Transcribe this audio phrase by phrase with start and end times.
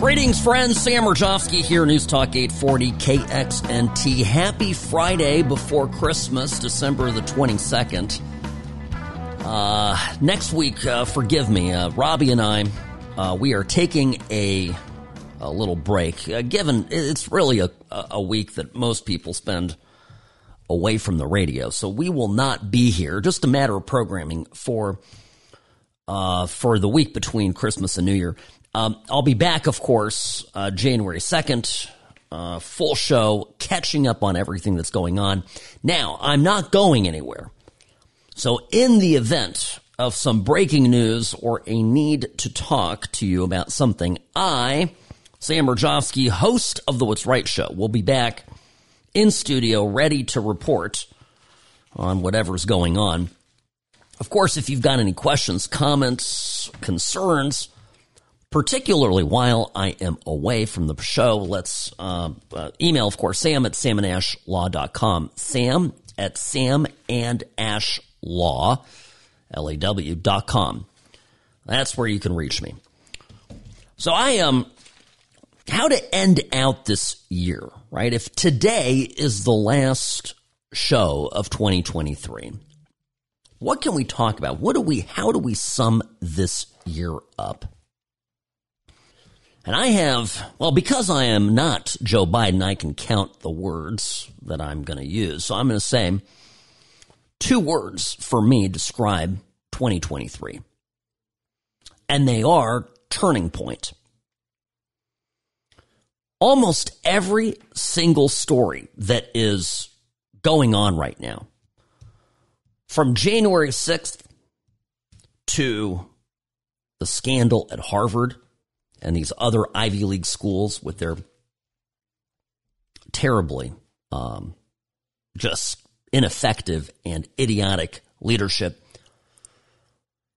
[0.00, 0.80] Greetings, friends.
[0.80, 4.22] Sam Mirejovsky here, News Talk 840 KXNT.
[4.22, 8.20] Happy Friday before Christmas, December the 22nd.
[9.44, 12.66] Uh, next week, uh, forgive me, uh, Robbie and I,
[13.16, 14.72] uh, we are taking a,
[15.40, 16.28] a little break.
[16.28, 19.76] Uh, given it's really a, a week that most people spend
[20.70, 23.20] away from the radio, so we will not be here.
[23.20, 25.00] Just a matter of programming for
[26.08, 28.36] uh, for the week between Christmas and New Year.
[28.74, 31.90] Um, I'll be back, of course, uh, January 2nd,
[32.30, 35.42] uh, full show, catching up on everything that's going on.
[35.82, 37.50] Now, I'm not going anywhere.
[38.36, 43.42] So, in the event of some breaking news or a need to talk to you
[43.42, 44.94] about something, I,
[45.40, 48.44] Sam Mirejovsky, host of the What's Right Show, will be back
[49.14, 51.06] in studio ready to report
[51.94, 53.28] on whatever's going on.
[54.18, 57.68] Of course, if you've got any questions, comments, concerns,
[58.50, 61.38] particularly while I am away from the show.
[61.38, 65.30] Let's uh, uh, email, of course, sam at samandashlaw.com.
[65.36, 68.84] Sam at samandashlaw,
[69.52, 70.84] L-A-W, dot com.
[71.64, 72.74] That's where you can reach me.
[73.96, 74.66] So I am,
[75.70, 78.12] how to end out this year, right?
[78.12, 80.34] If today is the last
[80.72, 82.52] show of 2023,
[83.58, 84.58] what can we talk about?
[84.58, 87.66] What do we, how do we sum this year up?
[89.64, 94.30] And I have, well, because I am not Joe Biden, I can count the words
[94.42, 95.44] that I'm going to use.
[95.44, 96.18] So I'm going to say
[97.38, 99.38] two words for me describe
[99.72, 100.60] 2023.
[102.08, 103.92] And they are turning point.
[106.40, 109.90] Almost every single story that is
[110.42, 111.46] going on right now,
[112.88, 114.22] from January 6th
[115.48, 116.06] to
[116.98, 118.36] the scandal at Harvard
[119.02, 121.16] and these other Ivy League schools with their
[123.12, 123.72] terribly
[124.12, 124.54] um,
[125.36, 125.78] just
[126.12, 128.82] ineffective and idiotic leadership.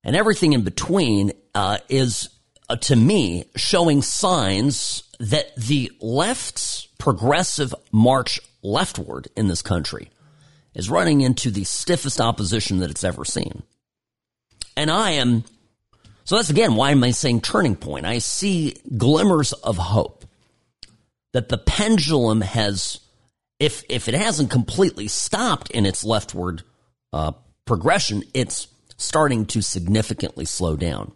[0.04, 2.30] And everything in between uh, is,
[2.70, 10.10] uh, to me, showing signs that the left's progressive march leftward in this country
[10.74, 13.64] is running into the stiffest opposition that it's ever seen.
[14.76, 15.44] And I am
[16.26, 18.06] so that's again why am I saying turning point?
[18.06, 20.26] I see glimmers of hope
[21.34, 23.00] that the pendulum has,
[23.60, 26.64] if if it hasn't completely stopped in its leftward
[27.12, 27.34] uh,
[27.66, 31.12] progression, it's starting to significantly slow down.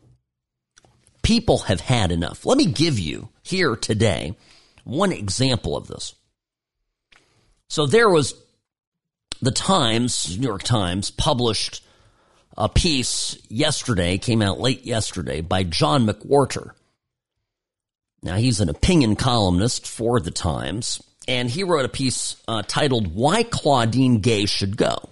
[1.27, 2.45] People have had enough.
[2.45, 4.38] Let me give you here today
[4.85, 6.15] one example of this.
[7.67, 8.33] So there was
[9.41, 11.83] the Times, New York Times, published
[12.57, 16.71] a piece yesterday, came out late yesterday, by John McWhorter.
[18.23, 23.13] Now, he's an opinion columnist for the Times, and he wrote a piece uh, titled
[23.13, 25.09] Why Claudine Gay Should Go.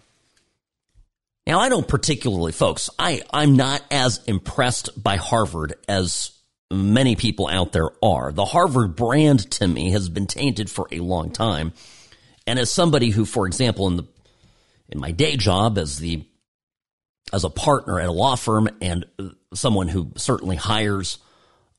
[1.47, 6.31] Now, I don't particularly, folks, I, I'm not as impressed by Harvard as
[6.71, 8.31] many people out there are.
[8.31, 11.73] The Harvard brand to me has been tainted for a long time.
[12.47, 14.07] And as somebody who, for example, in the
[14.89, 16.25] in my day job as the
[17.33, 19.05] as a partner at a law firm and
[19.53, 21.17] someone who certainly hires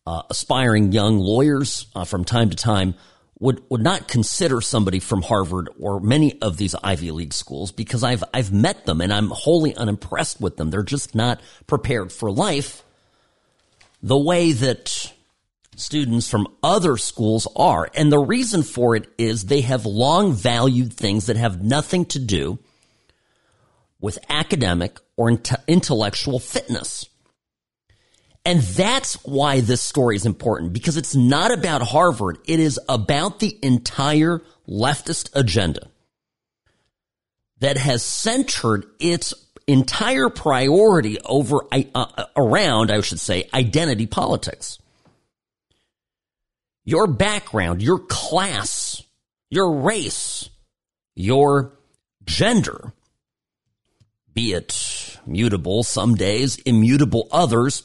[0.06, 2.94] uh, aspiring young lawyers uh, from time to time
[3.38, 8.02] would would not consider somebody from Harvard or many of these Ivy League schools because
[8.02, 10.70] I've I've met them and I'm wholly unimpressed with them.
[10.70, 12.82] They're just not prepared for life
[14.02, 15.12] the way that
[15.76, 17.88] students from other schools are.
[17.94, 22.18] And the reason for it is they have long valued things that have nothing to
[22.18, 22.58] do
[24.00, 27.08] with academic or intellectual fitness.
[28.46, 32.38] And that's why this story is important because it's not about Harvard.
[32.46, 35.88] It is about the entire leftist agenda
[37.58, 39.34] that has centered its
[39.66, 44.78] entire priority over uh, uh, around, I should say, identity politics.
[46.84, 49.02] Your background, your class,
[49.50, 50.48] your race,
[51.16, 51.72] your
[52.24, 52.92] gender
[54.36, 57.82] be it mutable some days, immutable others,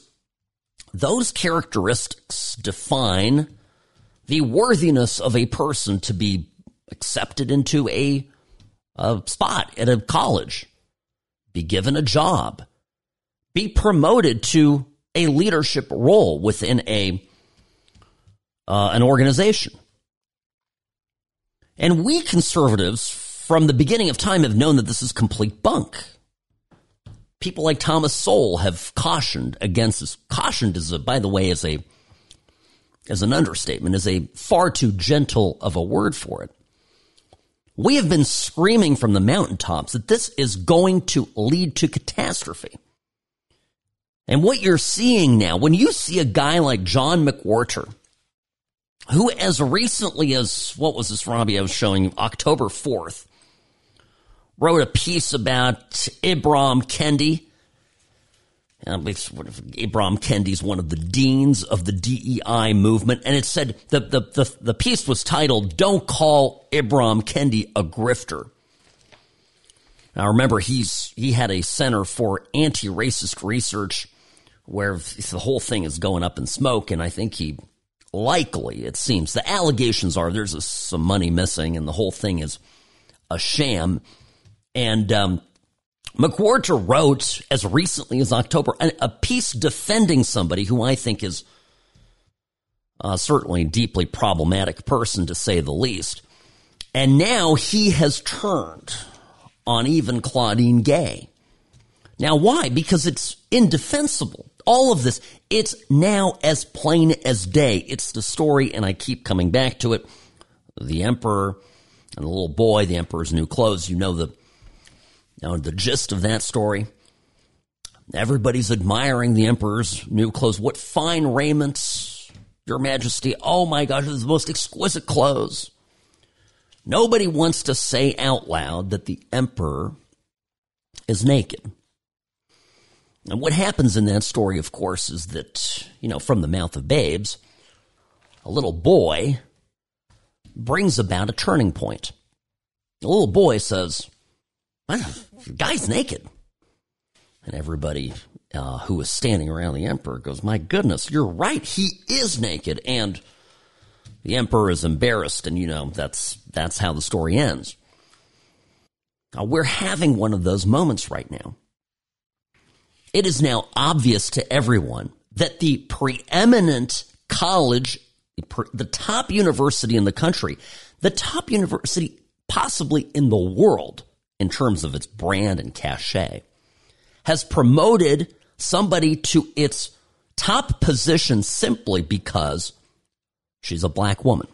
[0.92, 3.48] those characteristics define
[4.26, 6.50] the worthiness of a person to be
[6.90, 8.28] accepted into a,
[8.96, 10.66] a spot at a college,
[11.52, 12.62] be given a job,
[13.54, 17.22] be promoted to a leadership role within a
[18.68, 19.72] uh, an organization.
[21.76, 26.02] And we conservatives from the beginning of time have known that this is complete bunk.
[27.42, 30.16] People like Thomas Sowell have cautioned against this.
[30.28, 31.82] Cautioned is, a, by the way, is a
[33.10, 36.52] as an understatement, is a far too gentle of a word for it.
[37.76, 42.78] We have been screaming from the mountaintops that this is going to lead to catastrophe.
[44.28, 47.92] And what you're seeing now, when you see a guy like John McWhorter,
[49.10, 53.26] who as recently as, what was this, Robbie, I was showing October 4th,
[54.58, 55.90] wrote a piece about
[56.22, 57.46] Ibram Kendi,
[58.86, 64.00] um, Ibram is one of the deans of the DEI movement, and it said the,
[64.00, 68.50] the, the, the piece was titled "Don't Call Ibram Kendi a Grifter."
[70.16, 74.08] Now, remember, he's he had a center for anti-racist research,
[74.64, 77.58] where the whole thing is going up in smoke, and I think he
[78.12, 82.40] likely, it seems, the allegations are there's a, some money missing, and the whole thing
[82.40, 82.58] is
[83.30, 84.00] a sham,
[84.74, 85.42] and um,
[86.16, 91.44] McWhorter wrote as recently as October a piece defending somebody who I think is
[93.00, 96.22] uh, certainly a deeply problematic person to say the least.
[96.94, 98.94] And now he has turned
[99.66, 101.28] on even Claudine Gay.
[102.18, 102.68] Now, why?
[102.68, 104.46] Because it's indefensible.
[104.64, 105.20] All of this,
[105.50, 107.78] it's now as plain as day.
[107.78, 110.06] It's the story, and I keep coming back to it.
[110.80, 111.56] The emperor
[112.16, 113.88] and the little boy, the emperor's new clothes.
[113.88, 114.32] You know the
[115.42, 116.86] now, the gist of that story
[118.14, 120.60] everybody's admiring the emperor's new clothes.
[120.60, 122.30] What fine raiments,
[122.66, 123.34] your majesty.
[123.40, 125.70] Oh my gosh, it's the most exquisite clothes.
[126.84, 129.92] Nobody wants to say out loud that the emperor
[131.06, 131.70] is naked.
[133.30, 136.74] And what happens in that story, of course, is that, you know, from the mouth
[136.74, 137.38] of babes,
[138.44, 139.38] a little boy
[140.56, 142.10] brings about a turning point.
[143.00, 144.10] The little boy says,
[145.56, 146.26] guy's naked.
[147.44, 148.12] And everybody
[148.54, 151.64] uh, who was standing around the emperor goes, My goodness, you're right.
[151.64, 152.80] He is naked.
[152.84, 153.20] And
[154.22, 155.46] the emperor is embarrassed.
[155.46, 157.76] And, you know, that's, that's how the story ends.
[159.34, 161.56] Now, we're having one of those moments right now.
[163.12, 167.98] It is now obvious to everyone that the preeminent college,
[168.72, 170.58] the top university in the country,
[171.00, 172.18] the top university
[172.48, 174.04] possibly in the world,
[174.42, 176.42] in terms of its brand and cachet,
[177.24, 179.92] has promoted somebody to its
[180.36, 182.72] top position simply because
[183.62, 184.48] she's a black woman.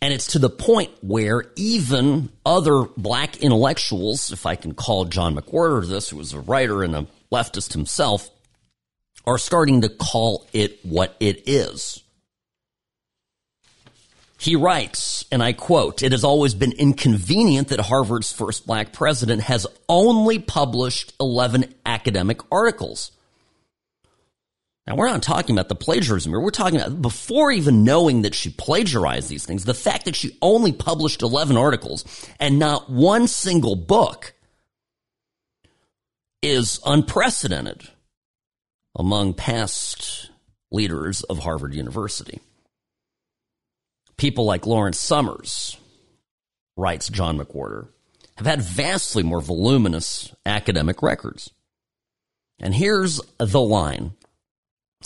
[0.00, 5.34] And it's to the point where even other black intellectuals, if I can call John
[5.34, 8.30] McWhorter this, who was a writer and a leftist himself,
[9.26, 12.04] are starting to call it what it is.
[14.38, 19.42] He writes, and I quote, It has always been inconvenient that Harvard's first black president
[19.42, 23.12] has only published 11 academic articles.
[24.86, 26.38] Now, we're not talking about the plagiarism here.
[26.38, 30.36] We're talking about before even knowing that she plagiarized these things, the fact that she
[30.40, 32.04] only published 11 articles
[32.38, 34.34] and not one single book
[36.40, 37.88] is unprecedented
[38.94, 40.30] among past
[40.70, 42.40] leaders of Harvard University.
[44.18, 45.76] People like Lawrence Summers,
[46.76, 47.88] writes John McWhorter,
[48.36, 51.50] have had vastly more voluminous academic records.
[52.58, 54.12] And here's the line,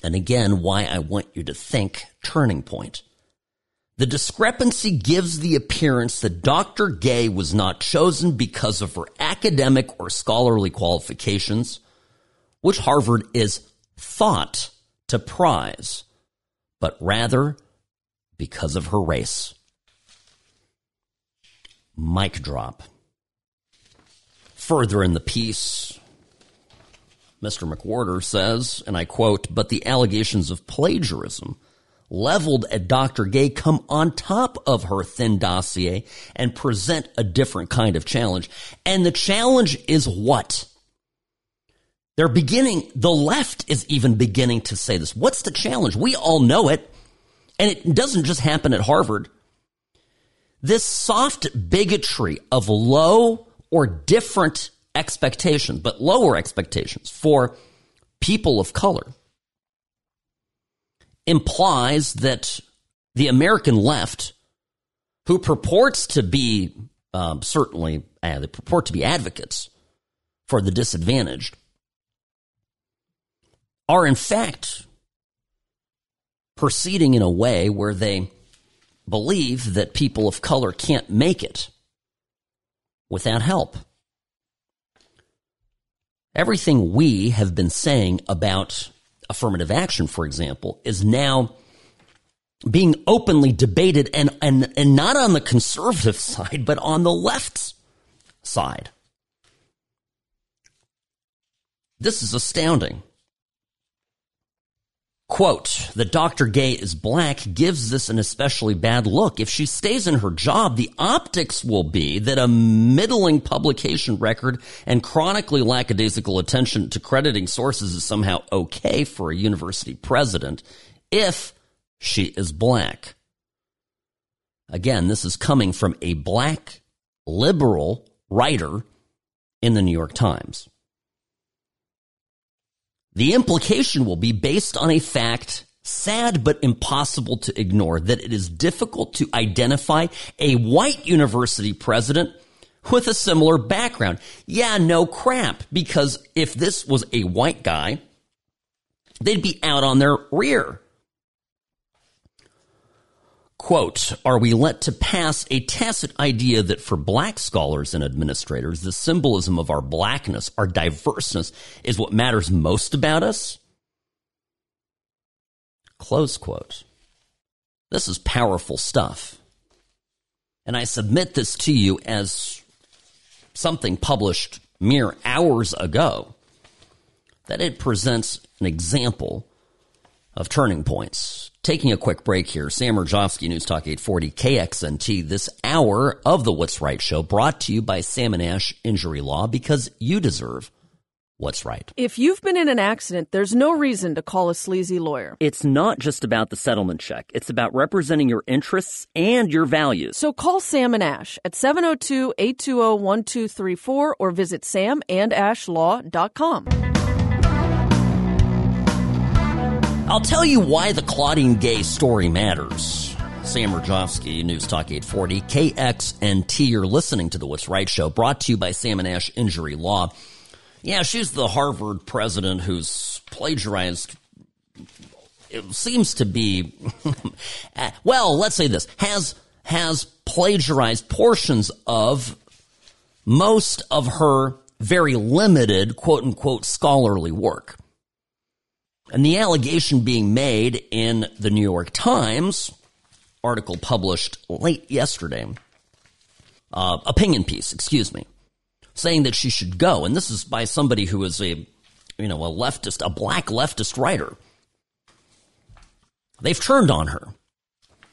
[0.02, 3.02] and again, why I want you to think turning point.
[3.96, 6.88] The discrepancy gives the appearance that Dr.
[6.88, 11.80] Gay was not chosen because of her academic or scholarly qualifications,
[12.62, 13.60] which Harvard is
[13.98, 14.70] thought
[15.08, 16.04] to prize,
[16.80, 17.56] but rather
[18.40, 19.54] because of her race.
[21.94, 22.82] Mic drop.
[24.54, 26.00] Further in the piece,
[27.42, 27.70] Mr.
[27.70, 31.58] McWhorter says, and I quote, but the allegations of plagiarism
[32.08, 33.26] leveled at Dr.
[33.26, 38.48] Gay come on top of her thin dossier and present a different kind of challenge.
[38.86, 40.66] And the challenge is what?
[42.16, 45.14] They're beginning, the left is even beginning to say this.
[45.14, 45.94] What's the challenge?
[45.94, 46.89] We all know it.
[47.60, 49.28] And it doesn't just happen at Harvard.
[50.62, 57.54] This soft bigotry of low or different expectations, but lower expectations for
[58.18, 59.12] people of color
[61.26, 62.60] implies that
[63.14, 64.32] the American left,
[65.26, 66.72] who purports to be
[67.12, 69.68] um, certainly, uh, they purport to be advocates
[70.48, 71.54] for the disadvantaged,
[73.86, 74.86] are in fact
[76.60, 78.30] proceeding in a way where they
[79.08, 81.70] believe that people of color can't make it
[83.08, 83.78] without help.
[86.34, 88.90] Everything we have been saying about
[89.30, 91.54] affirmative action, for example, is now
[92.70, 97.72] being openly debated and, and, and not on the conservative side, but on the left
[98.42, 98.90] side.
[101.98, 103.02] This is astounding.
[105.30, 106.46] Quote, that Dr.
[106.46, 109.38] Gay is black gives this an especially bad look.
[109.38, 114.60] If she stays in her job, the optics will be that a middling publication record
[114.86, 120.64] and chronically lackadaisical attention to crediting sources is somehow okay for a university president
[121.12, 121.54] if
[121.98, 123.14] she is black.
[124.68, 126.82] Again, this is coming from a black
[127.24, 128.84] liberal writer
[129.62, 130.69] in the New York Times.
[133.14, 138.32] The implication will be based on a fact sad but impossible to ignore that it
[138.32, 140.06] is difficult to identify
[140.38, 142.30] a white university president
[142.90, 144.18] with a similar background.
[144.46, 148.00] Yeah, no crap, because if this was a white guy,
[149.20, 150.79] they'd be out on their rear.
[153.60, 158.80] Quote, are we let to pass a tacit idea that for black scholars and administrators,
[158.80, 161.52] the symbolism of our blackness, our diverseness,
[161.84, 163.58] is what matters most about us?
[165.98, 166.84] Close quote.
[167.90, 169.36] This is powerful stuff.
[170.64, 172.62] And I submit this to you as
[173.52, 176.34] something published mere hours ago,
[177.46, 179.46] that it presents an example
[180.34, 182.70] of turning points Taking a quick break here.
[182.70, 185.28] Sam Mirejovsky, News Talk 840 KXNT.
[185.28, 189.20] This hour of the What's Right show brought to you by Sam and Ash Injury
[189.20, 190.70] Law because you deserve
[191.36, 191.92] what's right.
[191.98, 195.36] If you've been in an accident, there's no reason to call a sleazy lawyer.
[195.38, 197.30] It's not just about the settlement check.
[197.34, 200.16] It's about representing your interests and your values.
[200.16, 206.89] So call Sam and Ash at 702-820-1234 or visit samandashlaw.com.
[210.10, 213.14] I'll tell you why the Claudine Gay story matters.
[213.44, 216.68] Sam Mirejovsky, News Talk 840, KXNT.
[216.68, 219.76] You're listening to the What's Right show, brought to you by Sam and Ash Injury
[219.76, 220.12] Law.
[220.82, 224.16] Yeah, she's the Harvard president who's plagiarized.
[225.48, 226.74] It seems to be,
[228.02, 232.34] well, let's say this has has plagiarized portions of
[233.24, 237.76] most of her very limited quote unquote scholarly work.
[239.12, 242.72] And the allegation being made in the New York Times
[243.42, 245.46] article published late yesterday,
[246.72, 248.26] uh, opinion piece, excuse me,
[248.94, 250.04] saying that she should go.
[250.04, 251.66] And this is by somebody who is a,
[252.18, 254.36] you know, a leftist, a black leftist writer.
[256.40, 257.28] They've turned on her.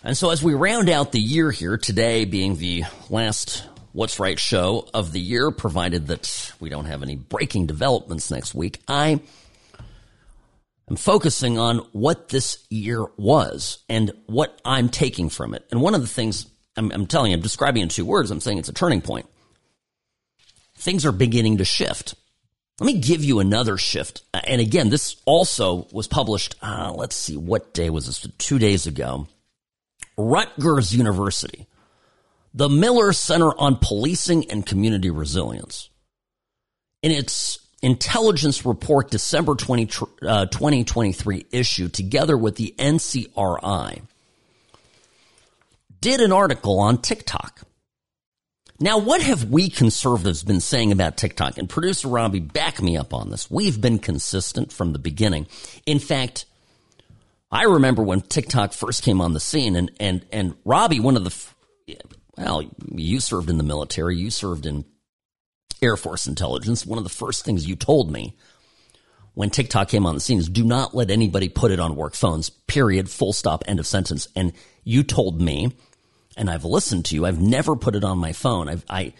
[0.03, 3.63] And so as we round out the year here, today being the last
[3.93, 8.53] What's Right show of the year, provided that we don't have any breaking developments next
[8.53, 9.21] week, I
[10.87, 15.65] I'm focusing on what this year was and what I'm taking from it.
[15.71, 18.31] And one of the things I'm, I'm telling you, I'm describing in two words.
[18.31, 19.27] I'm saying it's a turning point.
[20.75, 22.15] Things are beginning to shift.
[22.79, 24.21] Let me give you another shift.
[24.33, 28.27] And again, this also was published, uh, let's see, what day was this?
[28.37, 29.27] Two days ago.
[30.15, 31.67] Rutgers University,
[32.53, 35.89] the Miller Center on Policing and Community Resilience.
[37.03, 39.89] In its intelligence report December 20,
[40.23, 44.01] uh, 2023 issue together with the NCRI
[46.01, 47.61] did an article on TikTok.
[48.79, 51.57] Now, what have we conservatives been saying about TikTok?
[51.57, 53.49] And producer Robbie, back me up on this.
[53.49, 55.47] We've been consistent from the beginning.
[55.87, 56.45] In fact,
[57.51, 61.23] I remember when TikTok first came on the scene, and and and Robbie, one of
[61.23, 61.35] the
[62.37, 64.85] well, you served in the military, you served in
[65.81, 68.35] Air Force intelligence, one of the first things you told me
[69.37, 72.15] when TikTok came on the scene is do not let anybody put it on work
[72.15, 74.27] phones, period, full stop, end of sentence.
[74.35, 74.51] And
[74.83, 75.75] you told me,
[76.35, 78.67] and I've listened to you, I've never put it on my phone.
[78.67, 79.13] I've, I,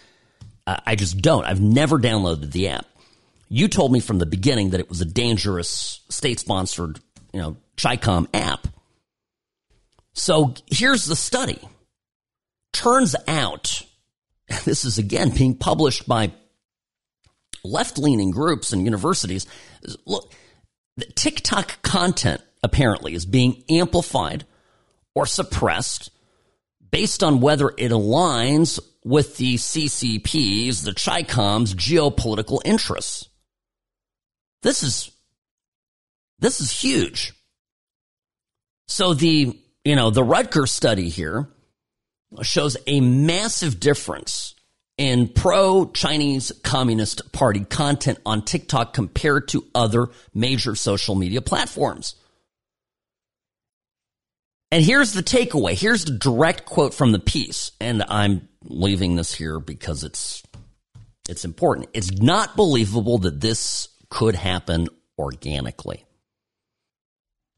[0.66, 1.46] I just don't.
[1.46, 2.88] I've never downloaded the app.
[3.48, 7.00] You told me from the beginning that it was a dangerous state sponsored,
[7.32, 8.68] you know, CHICOM app.
[10.14, 11.60] So here's the study.
[12.74, 13.84] Turns out,
[14.66, 16.34] this is again being published by
[17.64, 19.46] left leaning groups and universities.
[20.06, 20.34] Look,
[20.96, 24.46] the TikTok content apparently is being amplified
[25.16, 26.12] or suppressed
[26.92, 33.30] based on whether it aligns with the CCP's, the CHICOM's geopolitical interests.
[34.64, 35.12] This is
[36.40, 37.34] this is huge.
[38.88, 41.48] So the you know the Rutgers study here
[42.42, 44.56] shows a massive difference
[44.98, 52.16] in pro Chinese Communist Party content on TikTok compared to other major social media platforms.
[54.72, 55.74] And here's the takeaway.
[55.74, 57.72] Here's the direct quote from the piece.
[57.80, 60.44] And I'm leaving this here because it's
[61.30, 61.90] it's important.
[61.94, 64.88] It's not believable that this could happen
[65.18, 66.06] organically.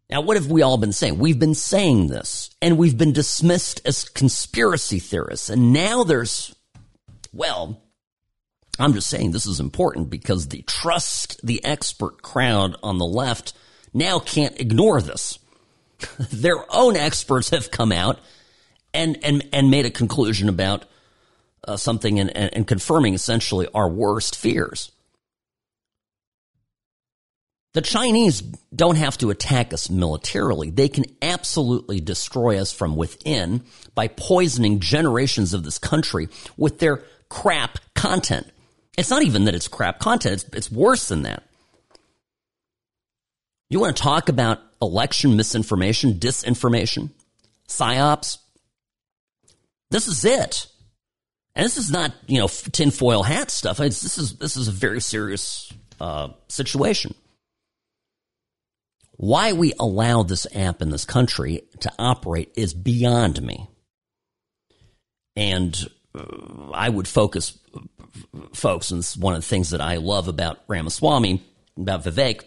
[0.10, 1.20] Now, what have we all been saying?
[1.20, 5.50] We've been saying this and we've been dismissed as conspiracy theorists.
[5.50, 6.56] And now there's,
[7.32, 7.82] well,
[8.80, 13.54] I'm just saying this is important because the trust the expert crowd on the left
[13.94, 15.40] now can't ignore this.
[16.32, 18.20] Their own experts have come out
[18.94, 20.86] and, and, and made a conclusion about
[21.68, 24.92] uh, something and, and confirming essentially our worst fears.
[27.74, 30.72] The Chinese don't have to attack us militarily.
[30.72, 37.04] They can absolutely destroy us from within by poisoning generations of this country with their
[37.30, 38.48] crap content.
[38.98, 41.44] It's not even that it's crap content, it's, it's worse than that.
[43.70, 47.12] You want to talk about election misinformation, disinformation,
[47.68, 48.40] psyops?
[49.92, 50.68] This is it.
[51.56, 53.80] And this is not, you know, tinfoil hat stuff.
[53.80, 57.14] It's, this is this is a very serious uh, situation.
[59.18, 63.68] Why we allow this app in this country to operate is beyond me.
[65.36, 65.76] And
[66.74, 67.58] I would focus,
[68.54, 71.44] folks, and it's one of the things that I love about Ramaswamy,
[71.78, 72.44] about Vivek,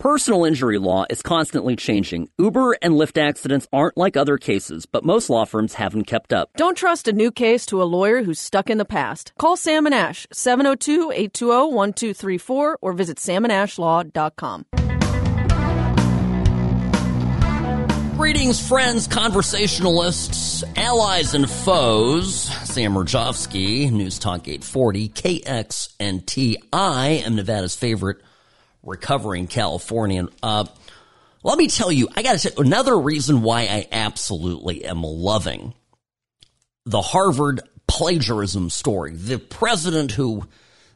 [0.00, 2.30] Personal injury law is constantly changing.
[2.38, 6.48] Uber and Lyft accidents aren't like other cases, but most law firms haven't kept up.
[6.56, 9.34] Don't trust a new case to a lawyer who's stuck in the past.
[9.38, 14.64] Call Sam and Ash, 702 820 1234, or visit samandashlaw.com.
[18.16, 22.44] Greetings, friends, conversationalists, allies, and foes.
[22.66, 26.54] Sam Mirejovsky, News Talk 840, KXNT.
[26.72, 28.22] I am Nevada's favorite
[28.82, 30.28] recovering Californian.
[30.42, 30.64] Uh,
[31.42, 35.74] let me tell you, I got to say, another reason why I absolutely am loving
[36.84, 39.14] the Harvard plagiarism story.
[39.14, 40.46] The president who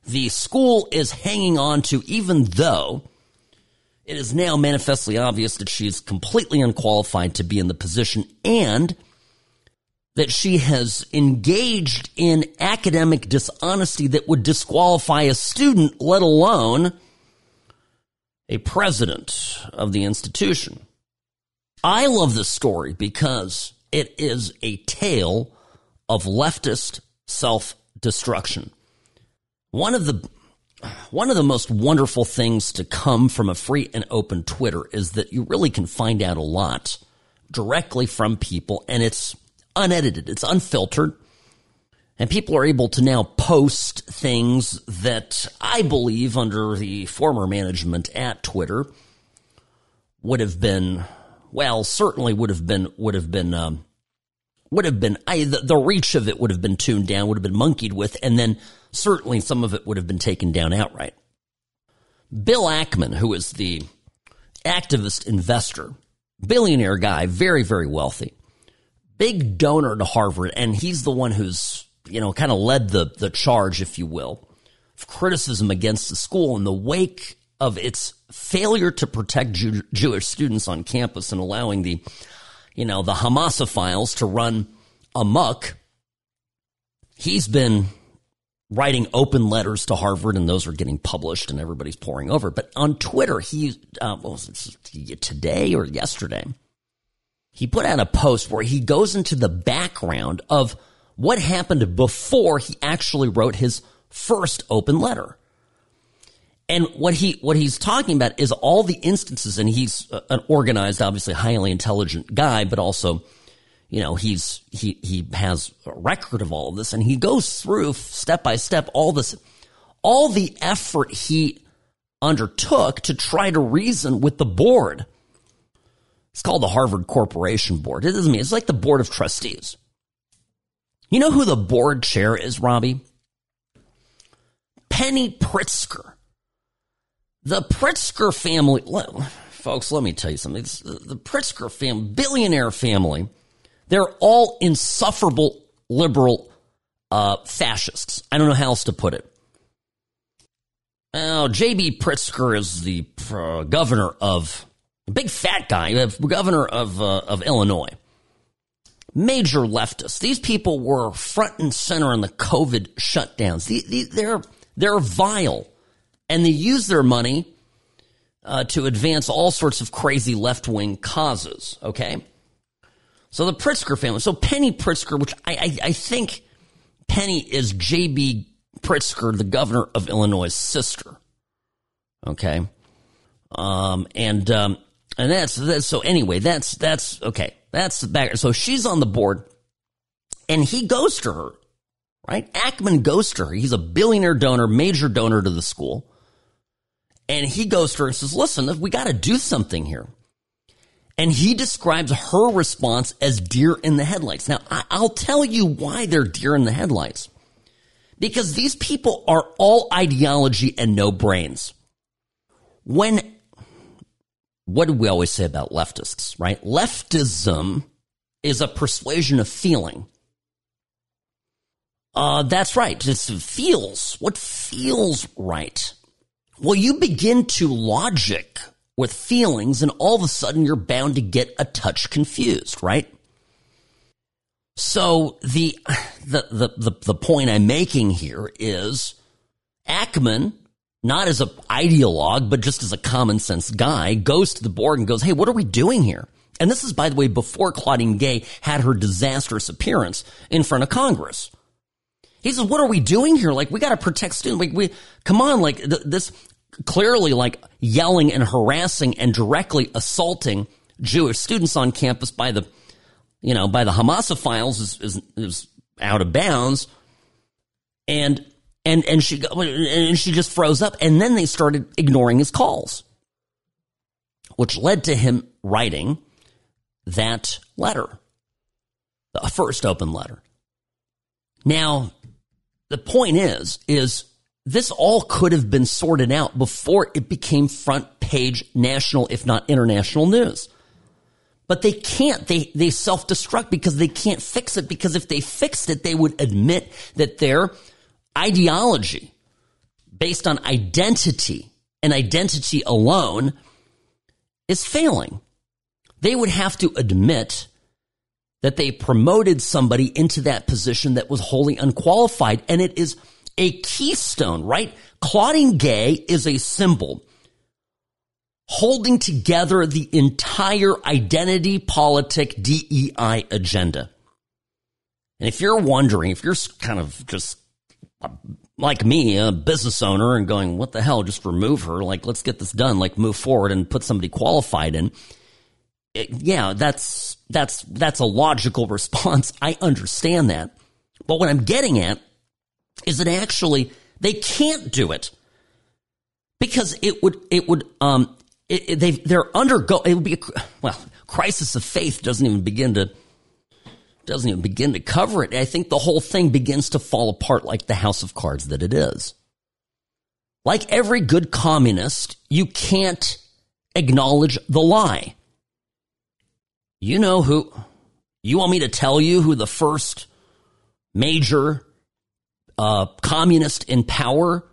[0.06, 3.02] the school is hanging on to, even though
[4.04, 8.94] it is now manifestly obvious that she's completely unqualified to be in the position and
[10.16, 16.92] that she has engaged in academic dishonesty that would disqualify a student, let alone
[18.48, 20.86] a president of the institution.
[21.82, 25.52] I love this story because it is a tale
[26.08, 28.70] of leftist self destruction.
[29.70, 30.28] One of the
[31.10, 35.12] one of the most wonderful things to come from a free and open Twitter is
[35.12, 36.98] that you really can find out a lot
[37.50, 39.34] directly from people and it's
[39.76, 41.14] unedited, it's unfiltered.
[42.18, 48.08] And people are able to now post things that I believe under the former management
[48.14, 48.86] at Twitter
[50.22, 51.04] would have been,
[51.50, 53.84] well, certainly would have been, would have been, um,
[54.70, 57.38] would have been, I, the, the reach of it would have been tuned down, would
[57.38, 58.58] have been monkeyed with, and then
[58.92, 61.14] certainly some of it would have been taken down outright.
[62.32, 63.82] Bill Ackman, who is the
[64.64, 65.94] activist investor,
[66.44, 68.34] billionaire guy, very, very wealthy,
[69.18, 73.06] big donor to Harvard, and he's the one who's you know, kind of led the,
[73.06, 74.48] the charge, if you will,
[74.96, 80.26] of criticism against the school in the wake of its failure to protect Jew- Jewish
[80.26, 82.02] students on campus and allowing the,
[82.74, 84.68] you know, the Hamasophiles to run
[85.14, 85.76] amok.
[87.16, 87.86] He's been
[88.70, 92.50] writing open letters to Harvard, and those are getting published, and everybody's pouring over.
[92.50, 96.44] But on Twitter, he uh, was it today or yesterday?
[97.52, 100.76] He put out a post where he goes into the background of
[101.16, 105.36] what happened before he actually wrote his first open letter.
[106.68, 110.40] And what he what he's talking about is all the instances, and he's uh, an
[110.48, 113.22] organized, obviously highly intelligent guy, but also,
[113.90, 117.60] you know, he's he he has a record of all of this, and he goes
[117.60, 119.36] through step by step all this,
[120.00, 121.60] all the effort he
[122.22, 125.04] undertook to try to reason with the board.
[126.32, 128.06] It's called the Harvard Corporation Board.
[128.06, 129.76] It doesn't mean it's like the board of trustees.
[131.14, 132.98] You know who the board chair is, Robbie?
[134.88, 136.14] Penny Pritzker.
[137.44, 138.82] The Pritzker family,
[139.50, 140.64] folks, let me tell you something.
[140.64, 143.28] the Pritzker family, billionaire family,
[143.86, 146.50] they're all insufferable liberal
[147.12, 148.24] uh, fascists.
[148.32, 149.24] I don't know how else to put it.
[151.12, 152.00] Now, J.B.
[152.00, 154.66] Pritzker is the uh, governor of,
[155.12, 157.96] big fat guy, governor of, uh, of Illinois
[159.14, 160.18] major leftists.
[160.18, 164.10] These people were front and center in the COVID shutdowns.
[164.10, 164.42] they're,
[164.76, 165.66] they're vile
[166.28, 167.46] and they use their money
[168.44, 171.78] uh, to advance all sorts of crazy left wing causes.
[171.82, 172.24] Okay.
[173.30, 174.20] So the Pritzker family.
[174.20, 176.42] So Penny Pritzker, which I, I, I think
[177.08, 178.48] Penny is J.B.
[178.80, 181.16] Pritzker, the governor of Illinois' sister.
[182.26, 182.66] Okay.
[183.50, 184.78] Um, and, um,
[185.16, 187.54] and that's, that's, so anyway, that's, that's, okay.
[187.74, 188.36] That's the back.
[188.36, 189.48] So she's on the board
[190.48, 191.50] and he goes to her,
[192.28, 192.50] right?
[192.52, 193.52] Ackman goes to her.
[193.52, 196.08] He's a billionaire donor, major donor to the school.
[197.28, 200.06] And he goes to her and says, listen, we got to do something here.
[201.18, 204.48] And he describes her response as deer in the headlights.
[204.48, 207.28] Now, I'll tell you why they're deer in the headlights.
[208.20, 211.74] Because these people are all ideology and no brains.
[212.84, 213.33] When
[214.66, 216.62] what do we always say about leftists, right?
[216.64, 217.84] Leftism
[218.42, 220.06] is a persuasion of feeling.
[222.14, 223.06] Uh, that's right.
[223.06, 224.16] It feels.
[224.20, 225.92] What feels right?
[226.60, 228.60] Well, you begin to logic
[228.96, 233.12] with feelings and all of a sudden you're bound to get a touch confused, right?
[234.76, 235.76] So the,
[236.26, 239.14] the, the, the, the point I'm making here is
[239.88, 240.52] Ackman
[241.04, 244.98] not as an ideologue, but just as a common sense guy, goes to the board
[244.98, 246.26] and goes, Hey, what are we doing here?
[246.60, 250.82] And this is, by the way, before Claudine Gay had her disastrous appearance in front
[250.82, 251.50] of Congress.
[252.42, 253.52] He says, what are we doing here?
[253.52, 254.60] Like, we got to protect students.
[254.60, 254.90] Like, we,
[255.24, 256.30] come on, like th- this,
[256.84, 260.66] clearly like yelling and harassing and directly assaulting
[261.00, 262.66] Jewish students on campus by the,
[263.40, 265.66] you know, by the Hamasophiles is, is, is
[266.00, 266.86] out of bounds.
[268.06, 268.44] And,
[268.84, 270.96] and, and she, and she just froze up.
[271.00, 273.04] And then they started ignoring his calls,
[274.56, 276.18] which led to him writing
[277.06, 278.18] that letter,
[279.32, 280.42] the first open letter.
[281.64, 282.12] Now,
[282.90, 284.24] the point is, is
[284.66, 289.68] this all could have been sorted out before it became front page national, if not
[289.68, 290.68] international news.
[291.66, 292.46] But they can't.
[292.46, 294.88] They, they self destruct because they can't fix it.
[294.88, 297.70] Because if they fixed it, they would admit that their
[298.36, 299.32] ideology
[300.16, 301.70] based on identity
[302.02, 303.52] and identity alone
[304.68, 305.40] is failing.
[306.20, 307.68] They would have to admit
[308.62, 312.62] that they promoted somebody into that position that was wholly unqualified.
[312.68, 313.16] And it is
[313.58, 314.94] a keystone, right?
[315.20, 317.24] Claudine Gay is a symbol
[318.66, 324.10] holding together the entire identity politic DEI agenda.
[325.40, 327.58] And if you're wondering, if you're kind of just
[328.76, 332.42] like me, a business owner, and going, what the hell, just remove her, like, let's
[332.42, 335.12] get this done, like, move forward and put somebody qualified in.
[336.14, 339.52] It, yeah, that's, that's, that's a logical response.
[339.62, 340.76] I understand that.
[341.26, 342.20] But what I'm getting at
[343.06, 345.30] is that actually they can't do it
[346.60, 348.36] because it would it would um
[348.68, 352.62] it, it, they they're undergo it would be a, well crisis of faith doesn't even
[352.62, 353.10] begin to
[354.26, 355.54] doesn't even begin to cover it.
[355.54, 358.82] I think the whole thing begins to fall apart like the house of cards that
[358.82, 359.34] it is.
[360.64, 363.38] Like every good communist, you can't
[363.94, 365.34] acknowledge the lie.
[367.00, 367.72] You know who
[368.42, 370.26] you want me to tell you who the first
[371.14, 371.84] major
[372.78, 374.64] uh, communist in power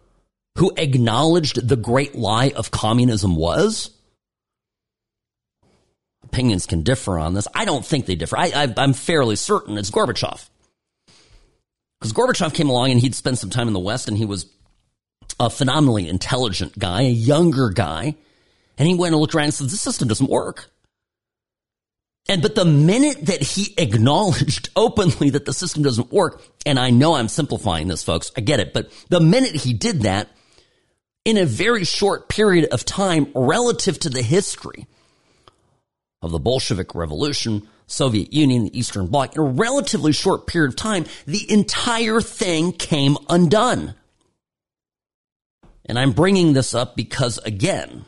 [0.57, 3.91] who acknowledged the great lie of communism was?
[6.31, 7.45] Opinions can differ on this.
[7.53, 8.37] I don't think they differ.
[8.37, 10.49] I, am fairly certain it's Gorbachev.
[11.99, 14.45] Because Gorbachev came along and he'd spent some time in the West and he was
[15.41, 18.15] a phenomenally intelligent guy, a younger guy.
[18.77, 20.71] And he went and looked around and said, This system doesn't work.
[22.29, 26.91] And but the minute that he acknowledged openly that the system doesn't work, and I
[26.91, 30.29] know I'm simplifying this, folks, I get it, but the minute he did that,
[31.25, 34.87] in a very short period of time relative to the history
[36.21, 40.75] of the Bolshevik Revolution, Soviet Union, the Eastern Bloc, in a relatively short period of
[40.75, 43.95] time, the entire thing came undone.
[45.85, 48.05] And I'm bringing this up because, again,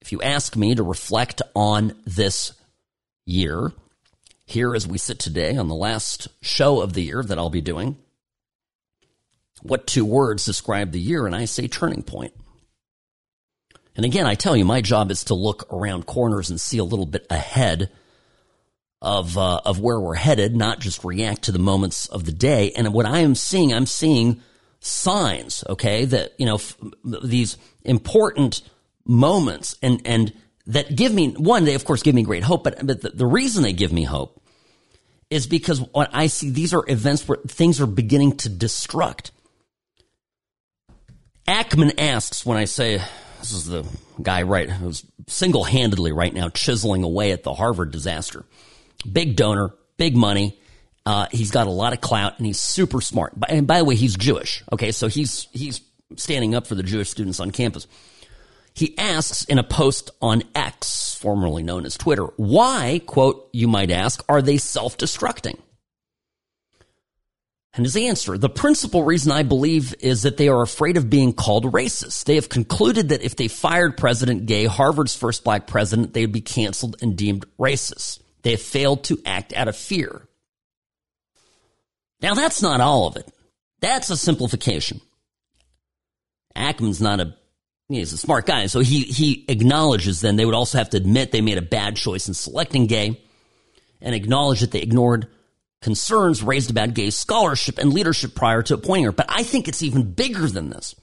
[0.00, 2.52] if you ask me to reflect on this
[3.26, 3.72] year,
[4.46, 7.60] here as we sit today on the last show of the year that I'll be
[7.60, 7.96] doing,
[9.62, 11.26] what two words describe the year?
[11.26, 12.34] And I say turning point.
[13.96, 16.84] And again, I tell you, my job is to look around corners and see a
[16.84, 17.90] little bit ahead
[19.00, 22.72] of uh, of where we're headed, not just react to the moments of the day.
[22.72, 24.40] And what I am seeing, I'm seeing
[24.80, 26.76] signs, okay, that you know f-
[27.22, 28.62] these important
[29.04, 30.32] moments and and
[30.66, 33.26] that give me one, they of course give me great hope, but but the, the
[33.26, 34.42] reason they give me hope
[35.30, 39.30] is because what I see these are events where things are beginning to destruct.
[41.46, 43.02] Ackman asks when I say
[43.44, 43.84] this is the
[44.22, 48.46] guy right who's single handedly right now chiseling away at the Harvard disaster.
[49.10, 50.58] Big donor, big money.
[51.04, 53.34] Uh, he's got a lot of clout and he's super smart.
[53.50, 54.62] And by the way, he's Jewish.
[54.72, 55.82] Okay, so he's he's
[56.16, 57.86] standing up for the Jewish students on campus.
[58.72, 63.90] He asks in a post on X, formerly known as Twitter, why, quote, you might
[63.90, 65.58] ask, are they self destructing?
[67.76, 71.32] And his answer, the principal reason I believe is that they are afraid of being
[71.32, 72.24] called racist.
[72.24, 76.32] They have concluded that if they fired President Gay, Harvard's first black president, they would
[76.32, 78.20] be canceled and deemed racist.
[78.42, 80.28] They have failed to act out of fear.
[82.20, 83.28] Now that's not all of it.
[83.80, 85.00] That's a simplification.
[86.56, 87.34] Ackman's not a
[87.88, 91.32] he's a smart guy, so he he acknowledges then they would also have to admit
[91.32, 93.20] they made a bad choice in selecting Gay
[94.00, 95.26] and acknowledge that they ignored
[95.84, 99.12] concerns raised about Gay scholarship and leadership prior to appointing her.
[99.12, 100.96] But I think it's even bigger than this.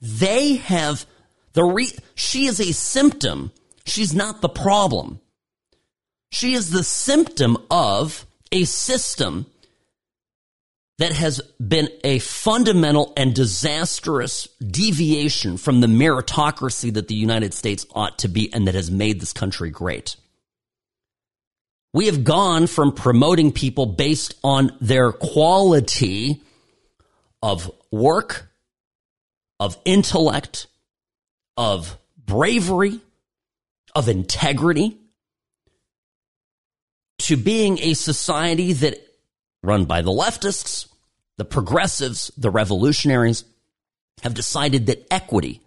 [0.00, 1.04] They have
[1.52, 3.52] the re, she is a symptom.
[3.84, 5.20] She's not the problem.
[6.32, 9.46] She is the symptom of a system
[10.98, 17.84] that has been a fundamental and disastrous deviation from the meritocracy that the United States
[17.94, 20.16] ought to be and that has made this country great.
[21.94, 26.42] We have gone from promoting people based on their quality
[27.40, 28.50] of work,
[29.60, 30.66] of intellect,
[31.56, 32.98] of bravery,
[33.94, 34.98] of integrity,
[37.20, 38.98] to being a society that
[39.62, 40.88] run by the leftists,
[41.38, 43.44] the progressives, the revolutionaries
[44.24, 45.60] have decided that equity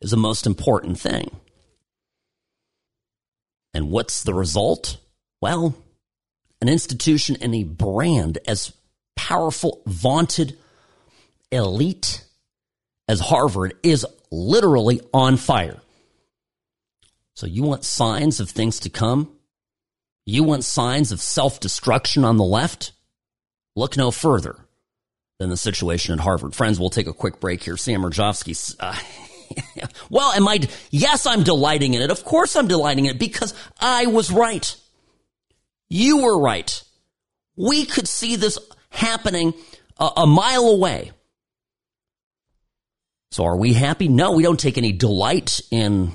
[0.00, 1.30] is the most important thing.
[3.74, 4.96] And what's the result?
[5.40, 5.74] Well,
[6.60, 8.72] an institution and a brand as
[9.16, 10.56] powerful, vaunted,
[11.50, 12.24] elite
[13.06, 15.80] as Harvard is literally on fire.
[17.34, 19.30] So, you want signs of things to come?
[20.26, 22.92] You want signs of self destruction on the left?
[23.76, 24.56] Look no further
[25.38, 26.54] than the situation at Harvard.
[26.54, 27.76] Friends, we'll take a quick break here.
[27.76, 28.74] Sam Mirejovsky.
[28.78, 28.98] Uh,
[30.10, 30.60] well, am I?
[30.90, 32.10] Yes, I'm delighting in it.
[32.10, 34.76] Of course, I'm delighting in it because I was right.
[35.90, 36.82] You were right.
[37.56, 38.58] We could see this
[38.90, 39.54] happening
[39.98, 41.12] a, a mile away.
[43.30, 44.08] So, are we happy?
[44.08, 46.12] No, we don't take any delight in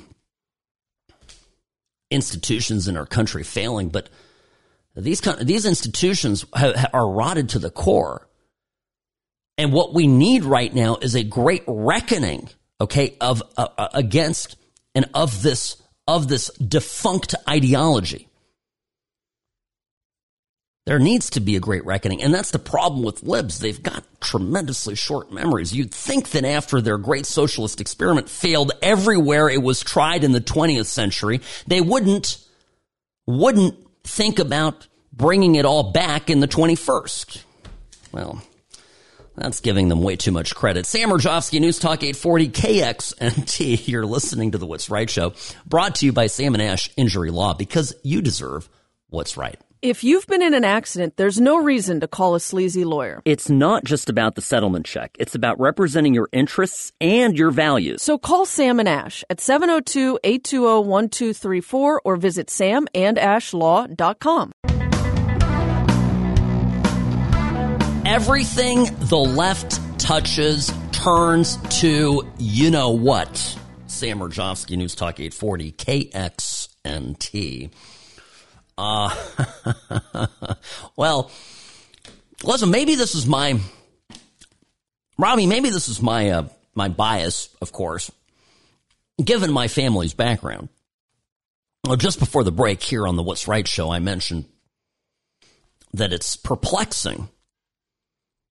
[2.10, 4.10] institutions in our country failing, but
[4.96, 8.28] these these institutions are rotted to the core.
[9.58, 12.50] And what we need right now is a great reckoning,
[12.82, 14.56] okay, of uh, uh, against
[14.96, 18.28] and of this of this defunct ideology.
[20.86, 22.22] There needs to be a great reckoning.
[22.22, 23.60] And that's the problem with libs.
[23.60, 25.74] They've got tremendously short memories.
[25.74, 30.42] You'd think that after their great socialist experiment failed everywhere it was tried in the
[30.42, 32.38] 20th century, they wouldn't,
[33.26, 37.44] wouldn't think about bringing it all back in the 21st.
[38.12, 38.42] Well,
[39.36, 40.86] that's giving them way too much credit.
[40.86, 43.88] Sam Mirejovsky, News Talk 840 KXNT.
[43.88, 45.34] You're listening to the What's Right Show,
[45.66, 48.70] brought to you by Sam and Ash Injury Law, because you deserve
[49.10, 49.60] what's right.
[49.84, 53.22] If you've been in an accident, there's no reason to call a sleazy lawyer.
[53.26, 55.14] It's not just about the settlement check.
[55.20, 58.02] It's about representing your interests and your values.
[58.02, 64.52] So call Sam and Ash at 702-820-1234 or visit samandashlaw.com.
[68.06, 73.60] Everything the left touches turns to you know what.
[73.88, 77.70] Sam Mirejovsky, News Talk 840, KXNT.
[78.78, 79.16] Uh,
[80.96, 81.32] well,
[82.44, 83.60] listen, maybe this is my,
[85.18, 88.12] Robbie, maybe this is my, uh, my bias, of course,
[89.24, 90.70] given my family's background.
[91.86, 94.46] Well, just before the break here on the What's Right show, I mentioned
[95.94, 97.30] that it's perplexing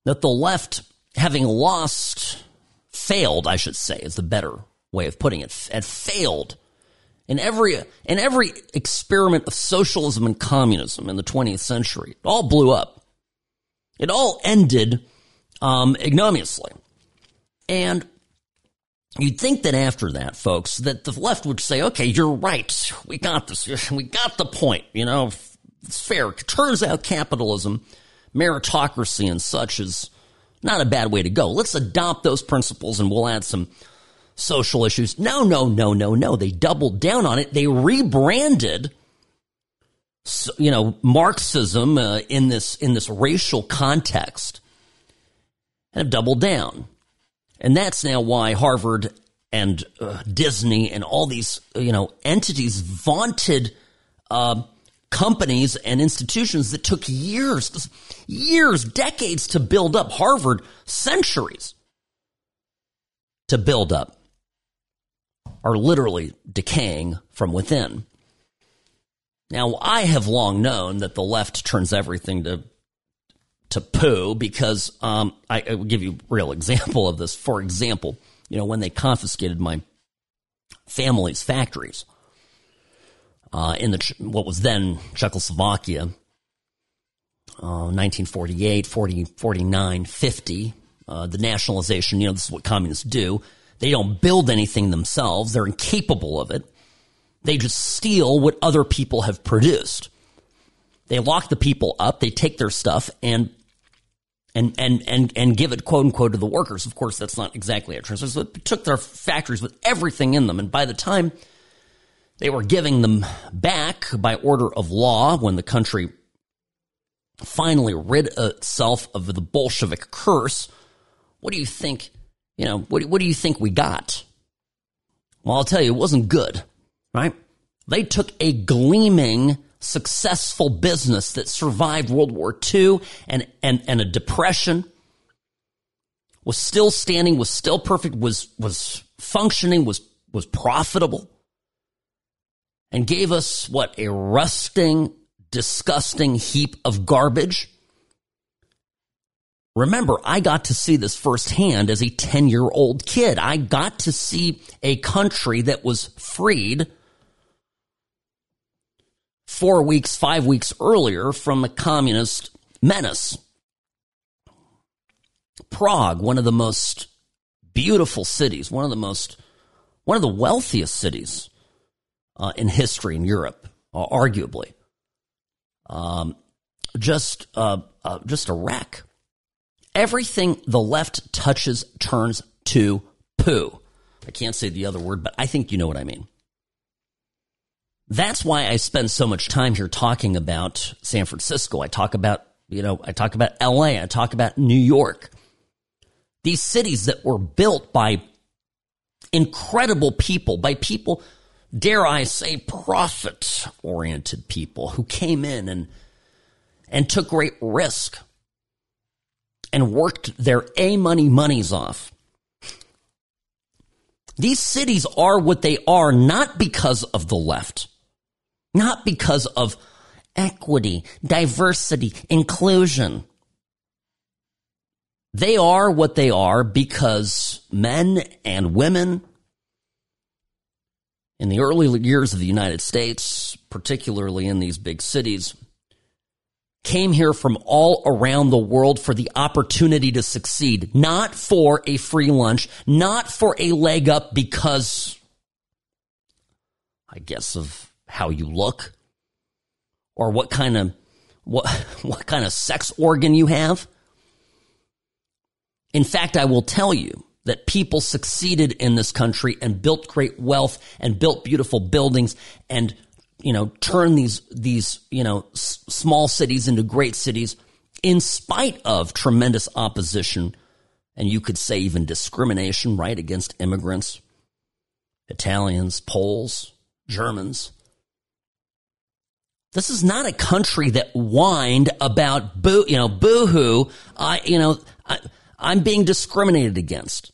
[0.05, 0.83] that the left,
[1.17, 2.43] having lost,
[2.91, 4.59] failed, I should say, is the better
[4.93, 6.57] way of putting it, had failed
[7.29, 12.13] in every in every experiment of socialism and communism in the 20th century.
[12.13, 13.05] It all blew up.
[13.99, 15.05] It all ended
[15.61, 16.73] um, ignominiously,
[17.69, 18.07] and
[19.19, 22.93] you'd think that after that, folks, that the left would say, "Okay, you're right.
[23.07, 23.69] We got this.
[23.91, 24.85] We got the point.
[24.93, 25.31] You know,
[25.85, 27.85] it's fair." It turns out capitalism
[28.35, 30.11] meritocracy and such is
[30.63, 31.51] not a bad way to go.
[31.51, 33.69] Let's adopt those principles and we'll add some
[34.43, 35.19] social issues.
[35.19, 36.37] No, no, no, no, no.
[36.37, 37.53] They doubled down on it.
[37.53, 38.91] They rebranded,
[40.59, 44.61] you know, Marxism uh, in this in this racial context,
[45.93, 46.87] and have doubled down.
[47.61, 49.13] And that's now why Harvard
[49.53, 53.75] and uh, Disney and all these you know entities vaunted
[54.31, 54.63] uh,
[55.11, 57.89] companies and institutions that took years,
[58.27, 60.11] years, decades to build up.
[60.11, 61.75] Harvard, centuries
[63.49, 64.17] to build up,
[65.65, 68.05] are literally decaying from within.
[69.51, 72.63] Now, I have long known that the left turns everything to
[73.71, 77.35] to poo because um, I, I will give you a real example of this.
[77.35, 79.81] For example, you know when they confiscated my
[80.87, 82.05] family's factories,
[83.53, 86.09] uh, in the what was then Czechoslovakia,
[87.63, 90.75] uh, 1948, 40, 49, 50.
[91.09, 93.43] Uh, the nationalization, you know, this is what communists do.
[93.83, 95.53] They don't build anything themselves.
[95.53, 96.65] They're incapable of it.
[97.43, 100.09] They just steal what other people have produced.
[101.09, 102.21] They lock the people up.
[102.21, 103.51] They take their stuff and
[104.55, 106.87] and and and and give it quote unquote to the workers.
[106.87, 108.29] Of course, that's not exactly a transfer.
[108.29, 111.33] So took their factories with everything in them, and by the time
[112.39, 116.11] they were giving them back by order of law when the country
[117.39, 120.69] finally rid itself of the Bolshevik curse.
[121.41, 122.11] What do you think?
[122.57, 124.25] You know, what, what do you think we got?
[125.43, 126.63] Well, I'll tell you, it wasn't good,
[127.15, 127.35] right?
[127.89, 134.05] They took a gleaming, successful business that survived World War II and, and, and a
[134.05, 134.85] depression,
[136.45, 140.01] was still standing, was still perfect, was, was functioning, was
[140.33, 141.31] was profitable
[142.91, 145.13] and gave us what a rusting,
[145.51, 147.69] disgusting heap of garbage.
[149.75, 153.39] Remember, I got to see this firsthand as a 10 year old kid.
[153.39, 156.89] I got to see a country that was freed
[159.47, 162.51] four weeks, five weeks earlier from a communist
[162.83, 163.39] menace.
[165.71, 167.09] Prague, one of the most
[167.73, 169.41] beautiful cities, one of the most,
[170.05, 171.49] one of the wealthiest cities
[172.37, 174.75] uh, in history in Europe, uh, arguably.
[175.89, 176.37] Um,
[176.99, 179.03] just, uh, uh, just a wreck.
[179.95, 183.03] Everything the left touches turns to
[183.37, 183.79] poo.
[184.27, 186.29] I can't say the other word, but I think you know what I mean.
[188.09, 191.81] That's why I spend so much time here talking about San Francisco.
[191.81, 194.01] I talk about, you know, I talk about LA.
[194.03, 195.31] I talk about New York.
[196.45, 198.23] These cities that were built by
[199.33, 201.23] incredible people, by people,
[201.77, 205.89] dare I say, profit oriented people who came in and,
[206.89, 208.19] and took great risk
[209.73, 212.13] and worked their A money monies off.
[214.37, 217.89] These cities are what they are not because of the left,
[218.75, 219.77] not because of
[220.35, 223.25] equity, diversity, inclusion.
[225.35, 229.23] They are what they are because men and women
[231.39, 235.55] in the early years of the United States, particularly in these big cities,
[236.85, 241.97] came here from all around the world for the opportunity to succeed, not for a
[241.97, 245.19] free lunch, not for a leg up because,
[247.09, 248.93] I guess, of how you look
[250.17, 250.95] or what kind of
[251.45, 251.69] what
[252.03, 253.87] what kind of sex organ you have.
[255.93, 260.39] In fact, I will tell you that people succeeded in this country and built great
[260.39, 262.37] wealth and built beautiful buildings
[262.71, 262.95] and
[263.43, 267.57] you know turn these these you know s- small cities into great cities
[268.03, 270.55] in spite of tremendous opposition
[271.17, 274.21] and you could say even discrimination right against immigrants
[275.29, 276.73] Italians Poles
[277.09, 277.73] Germans
[279.73, 283.87] this is not a country that whined about boo, you know, boohoo.
[284.17, 285.19] I, you know, I,
[285.59, 287.33] I'm being discriminated against.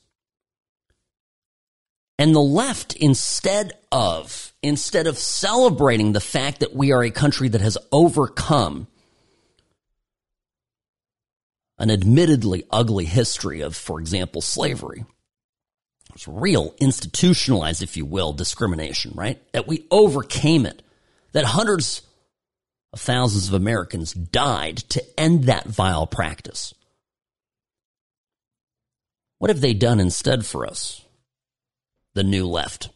[2.16, 7.48] And the left, instead of, instead of celebrating the fact that we are a country
[7.48, 8.86] that has overcome
[11.78, 15.04] an admittedly ugly history of, for example, slavery.
[16.14, 19.40] It's real, institutionalized, if you will, discrimination, right?
[19.52, 20.82] That we overcame it.
[21.32, 22.02] That hundreds
[22.92, 26.74] of thousands of Americans died to end that vile practice.
[29.38, 31.04] What have they done instead for us?
[32.14, 32.88] The new left.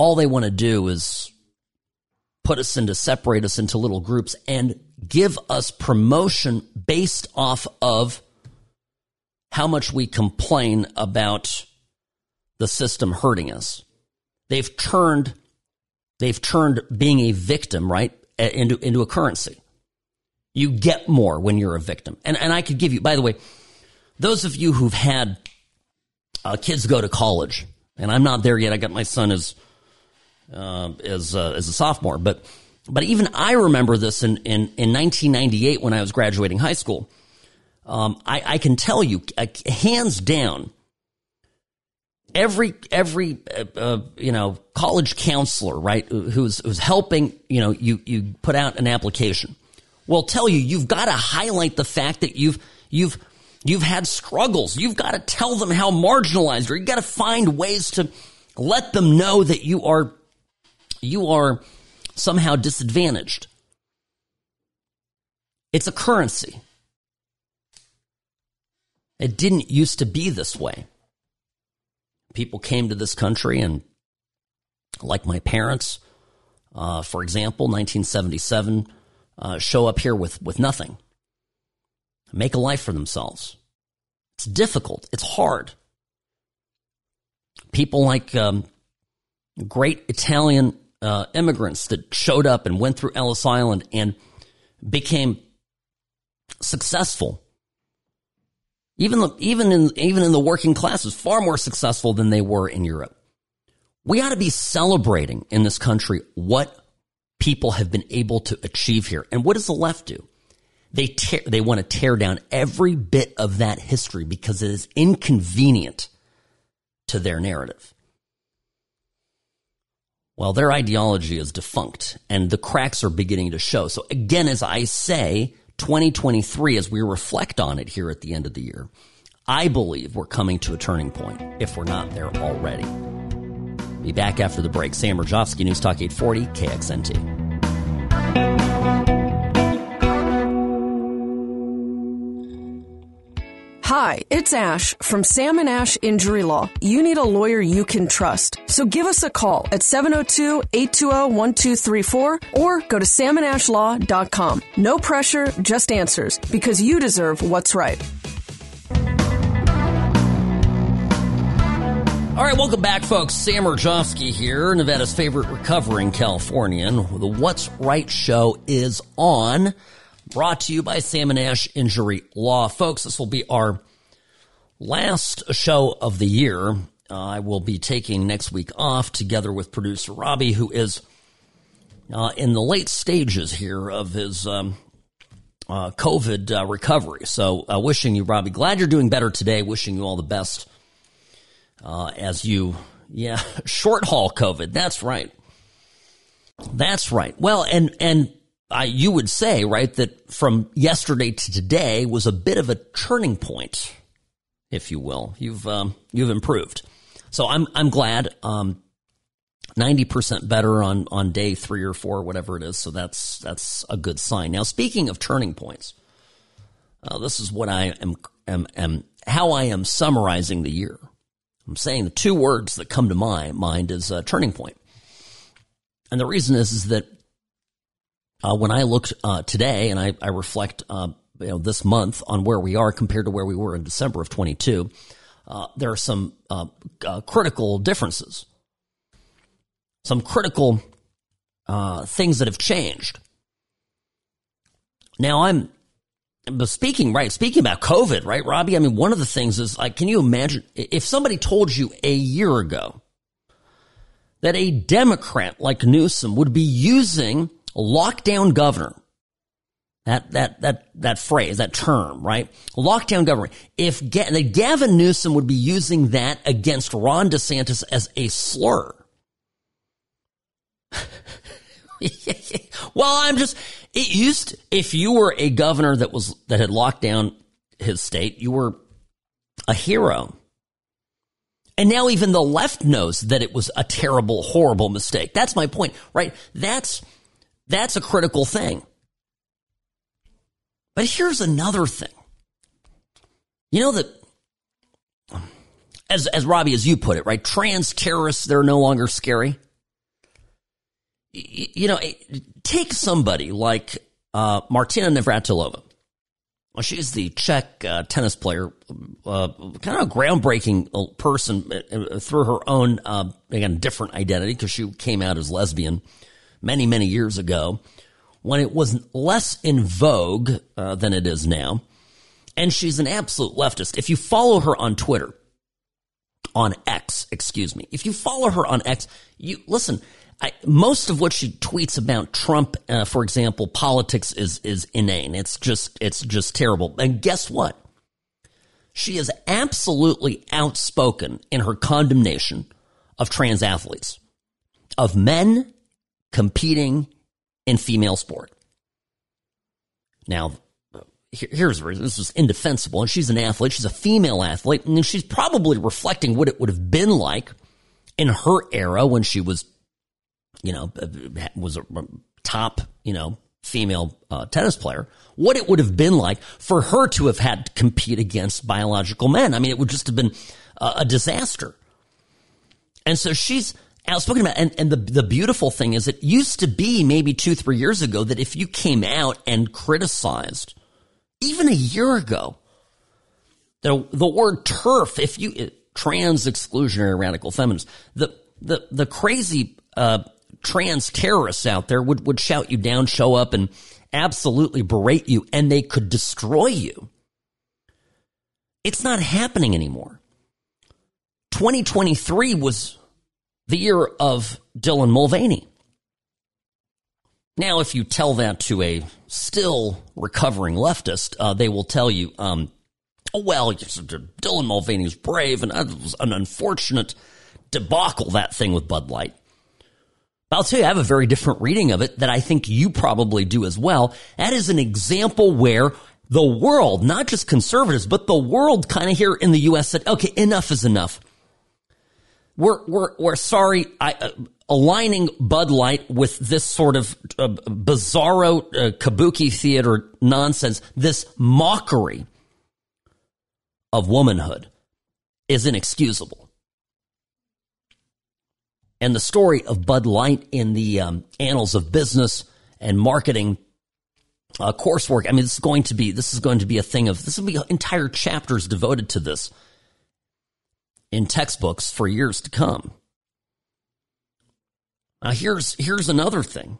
[0.00, 1.30] All they want to do is
[2.42, 8.22] put us into, separate us into little groups and give us promotion based off of
[9.52, 11.66] how much we complain about
[12.58, 13.84] the system hurting us.
[14.48, 15.34] They've turned,
[16.18, 19.60] they've turned being a victim, right, into, into a currency.
[20.54, 22.16] You get more when you're a victim.
[22.24, 23.34] And, and I could give you, by the way,
[24.18, 25.36] those of you who've had
[26.42, 27.66] uh, kids go to college,
[27.98, 28.72] and I'm not there yet.
[28.72, 29.54] I got my son as,
[30.52, 32.44] uh, as, uh, as a sophomore, but,
[32.88, 37.10] but even I remember this in, in, in 1998 when I was graduating high school.
[37.86, 40.70] Um, I, I, can tell you, uh, hands down,
[42.34, 48.00] every every uh, uh, you know college counselor, right, who's who's helping you know you
[48.04, 49.56] you put out an application,
[50.06, 52.58] will tell you you've got to highlight the fact that you've
[52.90, 53.18] you've
[53.64, 54.76] you've had struggles.
[54.76, 58.10] You've got to tell them how marginalized, or you've got to find ways to
[58.56, 60.12] let them know that you are
[61.00, 61.60] you are
[62.14, 63.46] somehow disadvantaged.
[65.72, 66.60] It's a currency.
[69.18, 70.86] It didn't used to be this way.
[72.34, 73.82] People came to this country and,
[75.02, 76.00] like my parents,
[76.74, 78.86] uh, for example, 1977,
[79.38, 80.96] uh, show up here with, with nothing,
[82.32, 83.56] make a life for themselves.
[84.36, 85.08] It's difficult.
[85.12, 85.72] It's hard.
[87.72, 88.64] People like um,
[89.68, 94.14] great Italian uh, immigrants that showed up and went through Ellis Island and
[94.88, 95.38] became
[96.60, 97.42] successful
[99.00, 102.68] even the, even in even in the working classes, far more successful than they were
[102.68, 103.16] in Europe.
[104.04, 106.76] We ought to be celebrating in this country what
[107.38, 109.26] people have been able to achieve here.
[109.32, 110.28] And what does the left do?
[110.92, 114.86] They tear, they want to tear down every bit of that history because it is
[114.94, 116.08] inconvenient
[117.08, 117.94] to their narrative.
[120.40, 123.88] Well, their ideology is defunct and the cracks are beginning to show.
[123.88, 128.46] So again, as I say, 2023, as we reflect on it here at the end
[128.46, 128.88] of the year,
[129.46, 132.86] I believe we're coming to a turning point if we're not there already.
[134.02, 134.94] Be back after the break.
[134.94, 138.49] Sam Mirejovsky, News Talk 840, KXNT.
[143.90, 146.70] Hi, it's Ash from Sam and Ash Injury Law.
[146.80, 148.60] You need a lawyer you can trust.
[148.68, 154.62] So give us a call at 702-820-1234 or go to samandashlaw.com.
[154.76, 158.00] No pressure, just answers because you deserve what's right.
[162.36, 163.34] All right, welcome back, folks.
[163.34, 166.94] Sam Mirejovsky here, Nevada's favorite recovering Californian.
[166.94, 169.74] The What's Right show is on
[170.30, 172.68] brought to you by Sam and Ash Injury Law.
[172.68, 173.80] Folks, this will be our
[174.78, 176.70] last show of the year.
[176.70, 176.76] Uh,
[177.10, 181.02] I will be taking next week off together with producer Robbie, who is
[182.12, 184.76] uh, in the late stages here of his um,
[185.68, 187.22] uh, COVID uh, recovery.
[187.24, 189.62] So, uh, wishing you, Robbie, glad you're doing better today.
[189.62, 190.68] Wishing you all the best
[191.84, 192.76] uh, as you,
[193.12, 194.72] yeah, short haul COVID.
[194.72, 195.32] That's right.
[196.72, 197.34] That's right.
[197.40, 198.32] Well, and and
[198.70, 202.76] I, you would say, right, that from yesterday to today was a bit of a
[202.76, 203.94] turning point,
[204.70, 205.34] if you will.
[205.38, 206.82] You've um, you've improved,
[207.30, 208.28] so I'm I'm glad.
[208.42, 208.82] Um,
[209.76, 212.76] Ninety percent better on on day three or four, whatever it is.
[212.76, 214.50] So that's that's a good sign.
[214.50, 215.94] Now, speaking of turning points,
[217.04, 218.16] uh, this is what I am,
[218.48, 220.98] am am how I am summarizing the year.
[221.68, 224.76] I'm saying the two words that come to my mind is a turning point,
[226.10, 227.06] and the reason is is that
[228.42, 232.22] uh, when I looked uh, today and I, I reflect, uh, you know, this month
[232.26, 234.90] on where we are compared to where we were in December of 22,
[235.46, 236.66] uh, there are some uh,
[237.04, 238.46] uh, critical differences,
[240.04, 240.82] some critical
[242.06, 243.20] things that have changed.
[245.18, 245.68] Now I'm
[246.64, 248.74] speaking right, speaking about COVID, right, Robbie?
[248.74, 251.92] I mean, one of the things is like, can you imagine if somebody told you
[252.02, 253.02] a year ago
[254.40, 258.94] that a Democrat like Newsom would be using lockdown governor.
[260.06, 262.48] That, that, that, that phrase, that term, right?
[262.76, 263.50] Lockdown governor.
[263.76, 268.94] If Ga- Gavin Newsom would be using that against Ron DeSantis as a slur.
[272.94, 273.56] well, I'm just,
[273.92, 277.36] it used, if you were a governor that was, that had locked down
[277.78, 278.76] his state, you were
[279.68, 280.34] a hero.
[281.76, 285.34] And now even the left knows that it was a terrible, horrible mistake.
[285.34, 286.34] That's my point, right?
[286.54, 287.02] That's,
[287.70, 288.82] that's a critical thing.
[290.96, 292.08] But here's another thing.
[293.70, 294.06] You know that,
[296.10, 297.42] as, as Robbie, as you put it, right?
[297.42, 299.58] Trans terrorists, they're no longer scary.
[301.32, 302.00] You know,
[302.64, 303.96] take somebody like
[304.34, 305.82] uh, Martina Navratilova.
[306.74, 308.72] Well, she's the Czech uh, tennis player,
[309.24, 309.48] uh,
[309.80, 314.72] kind of a groundbreaking person uh, uh, through her own, uh, again, different identity because
[314.72, 316.02] she came out as lesbian
[316.62, 317.80] many, many years ago
[318.42, 321.82] when it was less in vogue uh, than it is now.
[322.56, 323.96] And she's an absolute leftist.
[323.96, 325.34] If you follow her on Twitter,
[326.54, 329.06] on X, excuse me, if you follow her on X,
[329.38, 330.00] you listen.
[330.42, 335.34] I, most of what she tweets about Trump, uh, for example, politics is is inane.
[335.34, 336.94] It's just it's just terrible.
[336.98, 337.78] And guess what?
[338.92, 342.66] She is absolutely outspoken in her condemnation
[343.18, 344.18] of trans athletes,
[344.96, 345.72] of men
[346.32, 347.06] competing
[347.66, 348.50] in female sport.
[350.26, 350.52] Now,
[351.32, 353.02] here's this is indefensible.
[353.02, 353.72] And she's an athlete.
[353.72, 354.84] She's a female athlete.
[354.84, 357.52] And she's probably reflecting what it would have been like
[358.18, 359.64] in her era when she was,
[360.62, 360.92] you know,
[361.54, 361.82] was a
[362.42, 367.06] top, you know, female uh, tennis player, what it would have been like for her
[367.08, 369.54] to have had to compete against biological men.
[369.54, 370.32] I mean, it would just have been
[370.80, 371.74] a, a disaster.
[373.06, 373.74] And so she's
[374.06, 374.58] outspoken about.
[374.58, 378.02] And, and the, the beautiful thing is it used to be maybe two, three years
[378.02, 380.74] ago that if you came out and criticized,
[381.40, 382.56] even a year ago,
[383.82, 390.22] the, the word turf, if you, trans exclusionary radical feminists, the, the, the crazy, uh,
[390.62, 393.70] trans terrorists out there would, would shout you down, show up and
[394.12, 397.08] absolutely berate you and they could destroy you.
[398.82, 400.20] It's not happening anymore.
[401.52, 402.98] 2023 was
[403.70, 405.66] the year of Dylan Mulvaney.
[407.56, 412.32] Now, if you tell that to a still recovering leftist, uh, they will tell you,
[412.38, 412.72] um,
[413.32, 417.14] oh, well, Dylan Mulvaney was brave and it was an unfortunate
[417.70, 419.34] debacle, that thing with Bud Light.
[420.50, 422.90] I'll tell you, I have a very different reading of it that I think you
[422.90, 424.14] probably do as well.
[424.36, 425.92] That is an example where
[426.28, 429.88] the world, not just conservatives, but the world kind of here in the U.S.
[429.88, 431.20] said, okay, enough is enough.
[432.60, 433.86] We're, we're, we're sorry.
[433.98, 434.30] I, uh,
[434.68, 442.26] aligning Bud Light with this sort of uh, bizarro uh, kabuki theater nonsense, this mockery
[443.94, 444.68] of womanhood
[445.48, 446.50] is inexcusable.
[449.00, 452.44] And the story of Bud Light in the um, annals of business
[452.78, 453.56] and marketing
[454.60, 455.26] uh, coursework.
[455.26, 457.24] I mean, this is going to be this is going to be a thing of
[457.24, 459.50] this will be entire chapters devoted to this
[461.12, 462.92] in textbooks for years to come.
[465.22, 466.78] Now, here's here's another thing.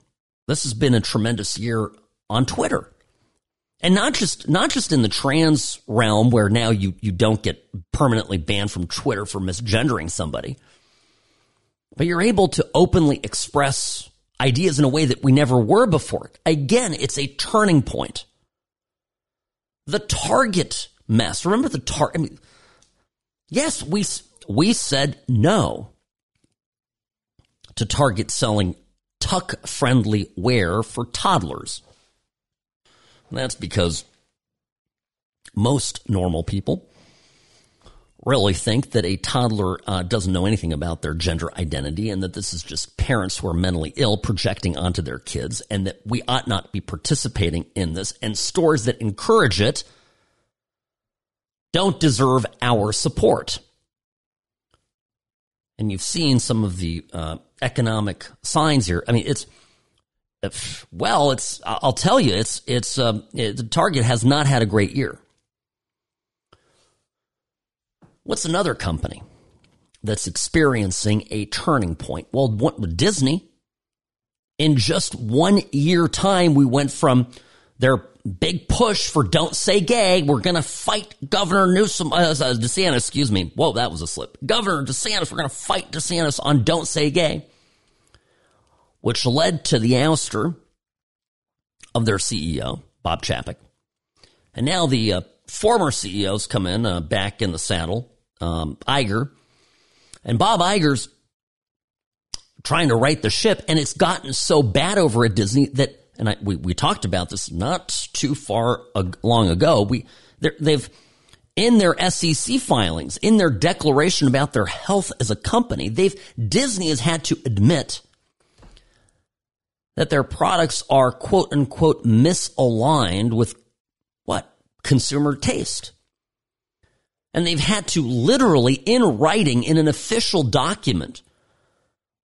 [0.49, 1.91] This has been a tremendous year
[2.29, 2.91] on Twitter.
[3.83, 7.67] And not just not just in the trans realm where now you you don't get
[7.93, 10.57] permanently banned from Twitter for misgendering somebody.
[11.97, 14.09] But you're able to openly express
[14.41, 16.31] ideas in a way that we never were before.
[16.47, 18.25] Again, it's a turning point.
[19.87, 21.45] The Target mess.
[21.45, 22.17] Remember the Target?
[22.17, 22.39] I mean,
[23.51, 24.05] yes, we
[24.49, 25.91] we said no
[27.77, 28.77] to Target selling
[29.21, 31.83] tuck friendly wear for toddlers.
[33.29, 34.05] And that's because
[35.55, 36.87] most normal people
[38.25, 42.35] really think that a toddler uh, doesn't know anything about their gender identity and that
[42.35, 46.23] this is just parents who are mentally ill projecting onto their kids and that we
[46.29, 49.85] ought not be participating in this and stores that encourage it
[51.73, 53.59] don't deserve our support.
[55.79, 59.03] And you've seen some of the uh, economic signs here.
[59.09, 59.47] I mean, it's
[60.91, 64.93] well, it's I'll tell you, it's it's um, it, Target has not had a great
[64.93, 65.19] year.
[68.25, 69.23] What's another company
[70.03, 72.29] that's experiencing a turning point?
[72.33, 73.47] Well, what, Disney.
[74.59, 77.29] In just one year time, we went from
[77.79, 80.23] their big push for don't say gay.
[80.23, 83.53] We're going to fight Governor Newsom, uh, uh, DeSantis, excuse me.
[83.55, 84.39] Whoa, that was a slip.
[84.45, 87.47] Governor DeSantis, we're going to fight DeSantis on don't say gay,
[89.01, 90.57] which led to the ouster
[91.95, 93.57] of their CEO, Bob Chapek.
[94.55, 98.11] And now the uh, former CEOs come in uh, back in the saddle
[98.41, 99.31] um, Iger.
[100.25, 101.09] And Bob Iger's
[102.63, 106.29] trying to right the ship, and it's gotten so bad over at Disney that, and
[106.29, 108.83] I, we, we talked about this not too far
[109.23, 109.83] long ago.
[109.83, 110.07] We
[110.39, 110.89] they've
[111.57, 116.91] in their SEC filings, in their declaration about their health as a company, they've Disney
[116.91, 118.03] has had to admit
[119.97, 123.55] that their products are quote unquote misaligned with
[124.27, 124.55] what
[124.85, 125.93] consumer taste.
[127.33, 131.23] And they've had to literally in writing in an official document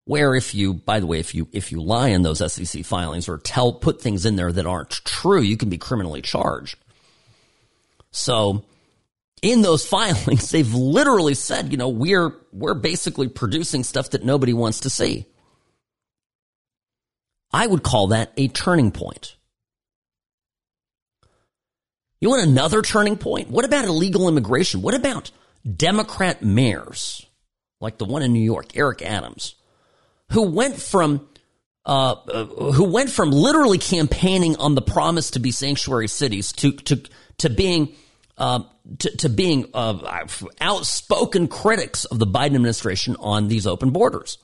[0.06, 3.28] where if you, by the way, if you, if you lie in those SEC filings
[3.28, 6.78] or tell, put things in there that aren't true, you can be criminally charged.
[8.12, 8.64] So
[9.42, 14.52] in those filings, they've literally said, you know, we're, we're basically producing stuff that nobody
[14.52, 15.26] wants to see.
[17.52, 19.34] I would call that a turning point.
[22.20, 23.50] You want another turning point?
[23.50, 24.82] What about illegal immigration?
[24.82, 25.32] What about
[25.76, 27.26] Democrat mayors
[27.80, 29.54] like the one in New York, Eric Adams,
[30.30, 31.28] who went from
[31.84, 36.72] uh, uh, who went from literally campaigning on the promise to be sanctuary cities to
[36.72, 37.02] to
[37.38, 37.94] to being
[38.38, 38.60] uh,
[38.98, 40.26] to, to, being uh,
[40.60, 44.36] outspoken critics of the Biden administration on these open borders.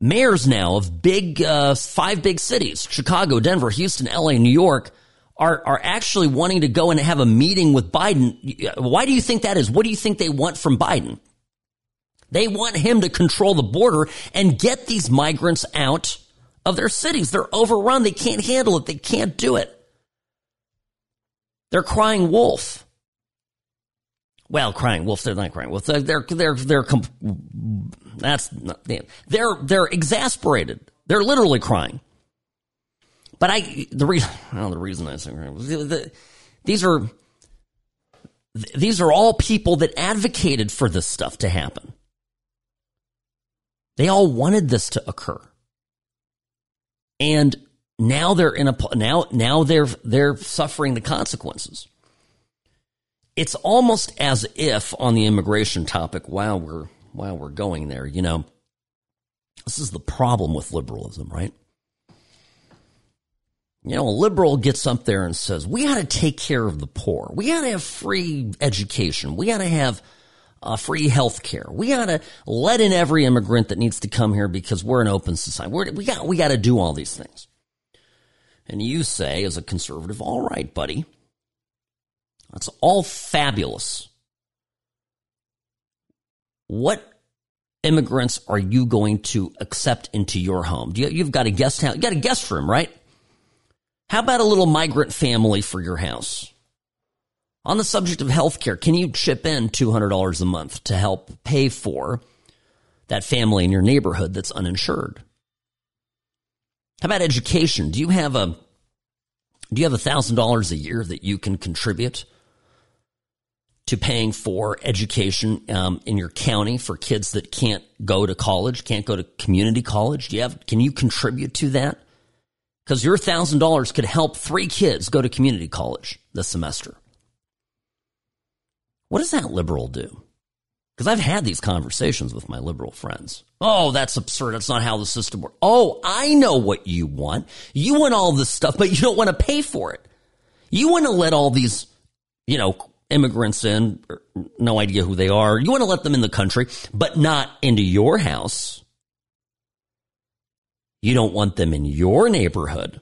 [0.00, 4.90] mayors now of big uh, five big cities chicago denver houston la new york
[5.36, 8.36] are, are actually wanting to go and have a meeting with biden.
[8.76, 9.70] Why do you think that is?
[9.70, 11.18] What do you think they want from biden
[12.34, 16.18] they want him to control the border and get these migrants out
[16.66, 19.70] of their cities they're overrun they can't handle it they can't do it
[21.70, 22.84] they're crying wolf
[24.54, 25.22] well, crying wolf.
[25.22, 25.86] They're not crying wolf.
[25.86, 26.84] They're they're they're, they're
[28.16, 30.92] that's not, they're they're exasperated.
[31.06, 32.00] They're literally crying.
[33.38, 36.12] But I the reason well, the reason I say the,
[36.64, 37.10] these are
[38.76, 41.92] these are all people that advocated for this stuff to happen.
[43.96, 45.40] They all wanted this to occur.
[47.20, 47.54] And
[47.98, 51.86] now they're in a now now they're they're suffering the consequences
[53.36, 58.22] it's almost as if on the immigration topic, while we're while we're going there, you
[58.22, 58.44] know,
[59.64, 61.52] this is the problem with liberalism, right?
[63.86, 66.78] you know, a liberal gets up there and says, we got to take care of
[66.78, 67.30] the poor.
[67.34, 69.36] We got to have free education.
[69.36, 70.00] We got to have
[70.64, 71.66] uh, free health care.
[71.70, 75.08] We got to let in every immigrant that needs to come here because we're an
[75.08, 75.70] open society.
[75.70, 77.46] We're, we got, we got to do all these things.
[78.66, 81.04] And you say, as a conservative, all right, buddy,
[82.50, 84.08] that's all fabulous.
[86.66, 87.06] What
[87.82, 90.94] immigrants are you going to accept into your home?
[90.96, 92.90] You, have got a guest house, you got a guest room, right?
[94.08, 96.53] How about a little migrant family for your house?
[97.66, 101.70] On the subject of healthcare, can you chip in $200 a month to help pay
[101.70, 102.20] for
[103.08, 105.22] that family in your neighborhood that's uninsured?
[107.00, 107.90] How about education?
[107.90, 108.56] Do you have a
[109.72, 112.26] do you have $1,000 a year that you can contribute
[113.86, 118.84] to paying for education um, in your county for kids that can't go to college,
[118.84, 120.28] can't go to community college?
[120.28, 121.98] Do you have can you contribute to that?
[122.84, 126.94] Because your $1,000 could help three kids go to community college this semester.
[129.14, 130.24] What does that liberal do?
[130.96, 133.44] Because I've had these conversations with my liberal friends.
[133.60, 134.54] Oh, that's absurd.
[134.54, 135.54] That's not how the system works.
[135.62, 137.48] Oh, I know what you want.
[137.74, 140.04] You want all this stuff, but you don't want to pay for it.
[140.68, 141.86] You want to let all these,
[142.48, 142.76] you know,
[143.08, 144.02] immigrants in,
[144.58, 145.60] no idea who they are.
[145.60, 148.82] You want to let them in the country, but not into your house.
[151.02, 153.00] You don't want them in your neighborhood.